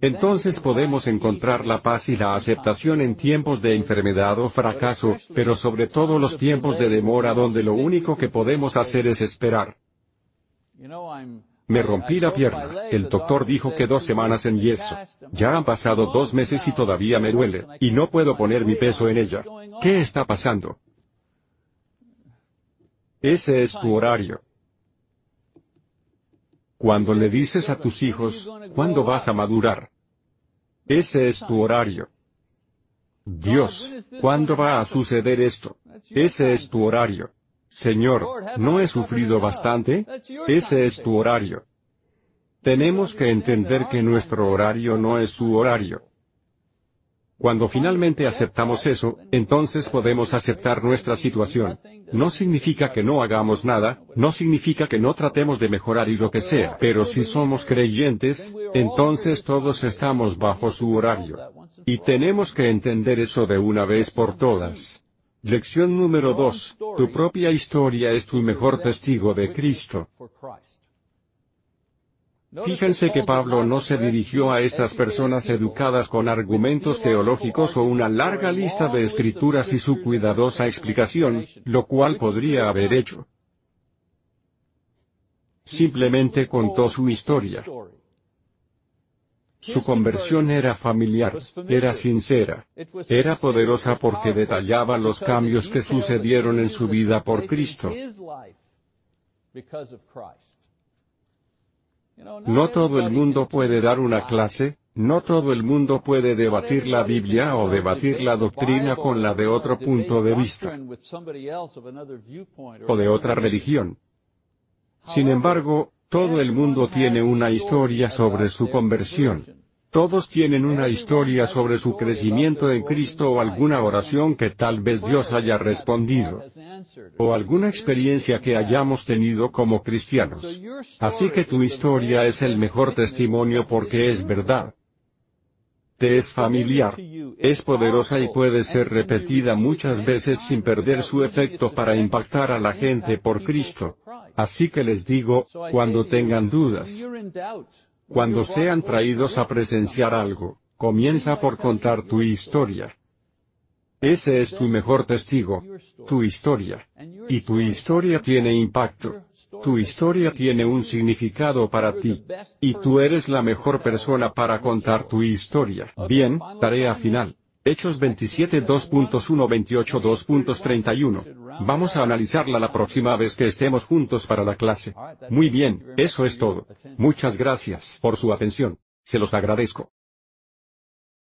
entonces 0.00 0.60
podemos 0.60 1.06
encontrar 1.06 1.66
la 1.66 1.78
paz 1.78 2.08
y 2.08 2.16
la 2.16 2.34
aceptación 2.34 3.00
en 3.00 3.16
tiempos 3.16 3.60
de 3.60 3.74
enfermedad 3.74 4.38
o 4.38 4.48
fracaso, 4.48 5.16
pero 5.34 5.56
sobre 5.56 5.86
todo 5.86 6.18
los 6.18 6.38
tiempos 6.38 6.78
de 6.78 6.88
demora 6.88 7.34
donde 7.34 7.62
lo 7.62 7.74
único 7.74 8.16
que 8.16 8.28
podemos 8.28 8.76
hacer 8.76 9.06
es 9.06 9.20
esperar. 9.20 9.76
Me 11.66 11.82
rompí 11.82 12.18
la 12.18 12.34
pierna, 12.34 12.88
el 12.90 13.08
doctor 13.08 13.46
dijo 13.46 13.76
que 13.76 13.86
dos 13.86 14.02
semanas 14.02 14.44
en 14.46 14.58
yeso. 14.58 14.96
Ya 15.30 15.56
han 15.56 15.64
pasado 15.64 16.06
dos 16.06 16.34
meses 16.34 16.66
y 16.66 16.72
todavía 16.72 17.20
me 17.20 17.30
duele, 17.30 17.66
y 17.78 17.92
no 17.92 18.10
puedo 18.10 18.36
poner 18.36 18.64
mi 18.64 18.74
peso 18.74 19.08
en 19.08 19.18
ella. 19.18 19.44
¿Qué 19.80 20.00
está 20.00 20.24
pasando? 20.24 20.78
Ese 23.20 23.62
es 23.62 23.78
tu 23.78 23.94
horario. 23.94 24.40
Cuando 26.80 27.12
le 27.12 27.28
dices 27.28 27.68
a 27.68 27.76
tus 27.76 28.02
hijos, 28.02 28.50
¿cuándo 28.74 29.04
vas 29.04 29.28
a 29.28 29.34
madurar? 29.34 29.90
Ese 30.86 31.28
es 31.28 31.40
tu 31.40 31.60
horario. 31.60 32.08
Dios, 33.22 34.08
¿cuándo 34.22 34.56
va 34.56 34.80
a 34.80 34.86
suceder 34.86 35.42
esto? 35.42 35.76
Ese 36.08 36.54
es 36.54 36.70
tu 36.70 36.82
horario. 36.82 37.32
Señor, 37.68 38.26
¿no 38.56 38.80
he 38.80 38.88
sufrido 38.88 39.38
bastante? 39.38 40.06
Ese 40.48 40.86
es 40.86 41.02
tu 41.02 41.16
horario. 41.16 41.66
Tenemos 42.62 43.14
que 43.14 43.28
entender 43.28 43.86
que 43.90 44.02
nuestro 44.02 44.50
horario 44.50 44.96
no 44.96 45.18
es 45.18 45.28
su 45.28 45.54
horario. 45.54 46.09
Cuando 47.40 47.68
finalmente 47.68 48.26
aceptamos 48.26 48.86
eso, 48.86 49.16
entonces 49.32 49.88
podemos 49.88 50.34
aceptar 50.34 50.84
nuestra 50.84 51.16
situación. 51.16 51.78
No 52.12 52.28
significa 52.28 52.92
que 52.92 53.02
no 53.02 53.22
hagamos 53.22 53.64
nada, 53.64 54.02
no 54.14 54.30
significa 54.30 54.86
que 54.86 54.98
no 54.98 55.14
tratemos 55.14 55.58
de 55.58 55.70
mejorar 55.70 56.10
y 56.10 56.18
lo 56.18 56.30
que 56.30 56.42
sea, 56.42 56.76
pero 56.78 57.06
si 57.06 57.24
somos 57.24 57.64
creyentes, 57.64 58.54
entonces 58.74 59.42
todos 59.42 59.84
estamos 59.84 60.36
bajo 60.36 60.70
su 60.70 60.94
horario. 60.94 61.38
Y 61.86 61.96
tenemos 61.98 62.52
que 62.52 62.68
entender 62.68 63.18
eso 63.18 63.46
de 63.46 63.56
una 63.56 63.86
vez 63.86 64.10
por 64.10 64.36
todas. 64.36 65.02
Lección 65.40 65.96
número 65.96 66.34
2. 66.34 66.76
Tu 66.98 67.10
propia 67.10 67.50
historia 67.50 68.12
es 68.12 68.26
tu 68.26 68.42
mejor 68.42 68.80
testigo 68.80 69.32
de 69.32 69.50
Cristo. 69.50 70.10
Fíjense 72.64 73.12
que 73.12 73.22
Pablo 73.22 73.64
no 73.64 73.80
se 73.80 73.96
dirigió 73.96 74.50
a 74.50 74.60
estas 74.60 74.94
personas 74.94 75.48
educadas 75.48 76.08
con 76.08 76.28
argumentos 76.28 77.00
teológicos 77.00 77.76
o 77.76 77.84
una 77.84 78.08
larga 78.08 78.50
lista 78.50 78.88
de 78.88 79.04
escrituras 79.04 79.72
y 79.72 79.78
su 79.78 80.02
cuidadosa 80.02 80.66
explicación, 80.66 81.44
lo 81.64 81.86
cual 81.86 82.16
podría 82.16 82.68
haber 82.68 82.92
hecho. 82.92 83.28
Simplemente 85.62 86.48
contó 86.48 86.90
su 86.90 87.08
historia. 87.08 87.64
Su 89.60 89.84
conversión 89.84 90.50
era 90.50 90.74
familiar, 90.74 91.38
era 91.68 91.92
sincera, 91.92 92.66
era 93.08 93.36
poderosa 93.36 93.94
porque 93.94 94.32
detallaba 94.32 94.98
los 94.98 95.20
cambios 95.20 95.68
que 95.68 95.82
sucedieron 95.82 96.58
en 96.58 96.70
su 96.70 96.88
vida 96.88 97.22
por 97.22 97.46
Cristo. 97.46 97.92
No 102.46 102.68
todo 102.68 102.98
el 102.98 103.10
mundo 103.10 103.48
puede 103.48 103.80
dar 103.80 103.98
una 104.00 104.26
clase, 104.26 104.78
no 104.94 105.22
todo 105.22 105.52
el 105.52 105.62
mundo 105.62 106.02
puede 106.02 106.34
debatir 106.34 106.86
la 106.86 107.02
Biblia 107.02 107.56
o 107.56 107.68
debatir 107.68 108.20
la 108.22 108.36
doctrina 108.36 108.96
con 108.96 109.22
la 109.22 109.34
de 109.34 109.46
otro 109.46 109.78
punto 109.78 110.22
de 110.22 110.34
vista 110.34 110.78
o 112.86 112.96
de 112.96 113.08
otra 113.08 113.34
religión. 113.34 113.98
Sin 115.04 115.28
embargo, 115.28 115.92
todo 116.08 116.40
el 116.40 116.52
mundo 116.52 116.88
tiene 116.88 117.22
una 117.22 117.50
historia 117.50 118.10
sobre 118.10 118.48
su 118.48 118.70
conversión. 118.70 119.59
Todos 119.90 120.28
tienen 120.28 120.64
una 120.64 120.86
historia 120.86 121.48
sobre 121.48 121.78
su 121.78 121.96
crecimiento 121.96 122.70
en 122.70 122.84
Cristo 122.84 123.32
o 123.32 123.40
alguna 123.40 123.82
oración 123.82 124.36
que 124.36 124.50
tal 124.50 124.80
vez 124.80 125.04
Dios 125.04 125.32
haya 125.32 125.58
respondido. 125.58 126.44
O 127.18 127.34
alguna 127.34 127.68
experiencia 127.68 128.40
que 128.40 128.56
hayamos 128.56 129.04
tenido 129.04 129.50
como 129.50 129.82
cristianos. 129.82 130.62
Así 131.00 131.30
que 131.30 131.44
tu 131.44 131.64
historia 131.64 132.24
es 132.24 132.40
el 132.40 132.56
mejor 132.56 132.94
testimonio 132.94 133.66
porque 133.68 134.10
es 134.10 134.24
verdad. 134.24 134.74
Te 135.98 136.16
es 136.16 136.30
familiar. 136.30 136.94
Es 137.38 137.60
poderosa 137.60 138.20
y 138.20 138.28
puede 138.28 138.62
ser 138.62 138.90
repetida 138.90 139.56
muchas 139.56 140.04
veces 140.04 140.38
sin 140.38 140.62
perder 140.62 141.02
su 141.02 141.24
efecto 141.24 141.72
para 141.72 141.96
impactar 141.96 142.52
a 142.52 142.60
la 142.60 142.74
gente 142.74 143.18
por 143.18 143.42
Cristo. 143.42 143.98
Así 144.36 144.68
que 144.68 144.84
les 144.84 145.04
digo, 145.04 145.44
cuando 145.72 146.06
tengan 146.06 146.48
dudas, 146.48 147.04
cuando 148.10 148.44
sean 148.44 148.82
traídos 148.82 149.38
a 149.38 149.46
presenciar 149.46 150.14
algo, 150.14 150.58
comienza 150.76 151.38
por 151.40 151.56
contar 151.56 152.02
tu 152.02 152.22
historia. 152.22 152.96
Ese 154.00 154.40
es 154.40 154.56
tu 154.56 154.66
mejor 154.66 155.04
testigo, 155.04 155.62
tu 156.08 156.22
historia. 156.24 156.88
Y 157.28 157.42
tu 157.42 157.60
historia 157.60 158.20
tiene 158.20 158.52
impacto. 158.54 159.22
Tu 159.62 159.78
historia 159.78 160.32
tiene 160.32 160.64
un 160.64 160.82
significado 160.82 161.68
para 161.70 161.94
ti. 161.94 162.24
Y 162.60 162.74
tú 162.74 162.98
eres 162.98 163.28
la 163.28 163.42
mejor 163.42 163.80
persona 163.80 164.32
para 164.32 164.60
contar 164.60 165.06
tu 165.06 165.22
historia. 165.22 165.92
Bien, 166.08 166.40
tarea 166.60 166.94
final. 166.94 167.36
Hechos 167.62 167.98
27 167.98 168.66
2.1 168.66 169.48
28 169.48 170.02
2.31. 170.02 171.39
Vamos 171.60 171.96
a 171.96 172.02
analizarla 172.02 172.58
la 172.58 172.72
próxima 172.72 173.16
vez 173.16 173.36
que 173.36 173.46
estemos 173.46 173.84
juntos 173.84 174.26
para 174.26 174.44
la 174.44 174.56
clase. 174.56 174.94
Muy 175.28 175.50
bien, 175.50 175.94
eso 175.96 176.24
es 176.24 176.38
todo. 176.38 176.66
Muchas 176.96 177.36
gracias 177.36 177.98
por 178.00 178.16
su 178.16 178.32
atención. 178.32 178.78
Se 179.02 179.18
los 179.18 179.34
agradezco. 179.34 179.92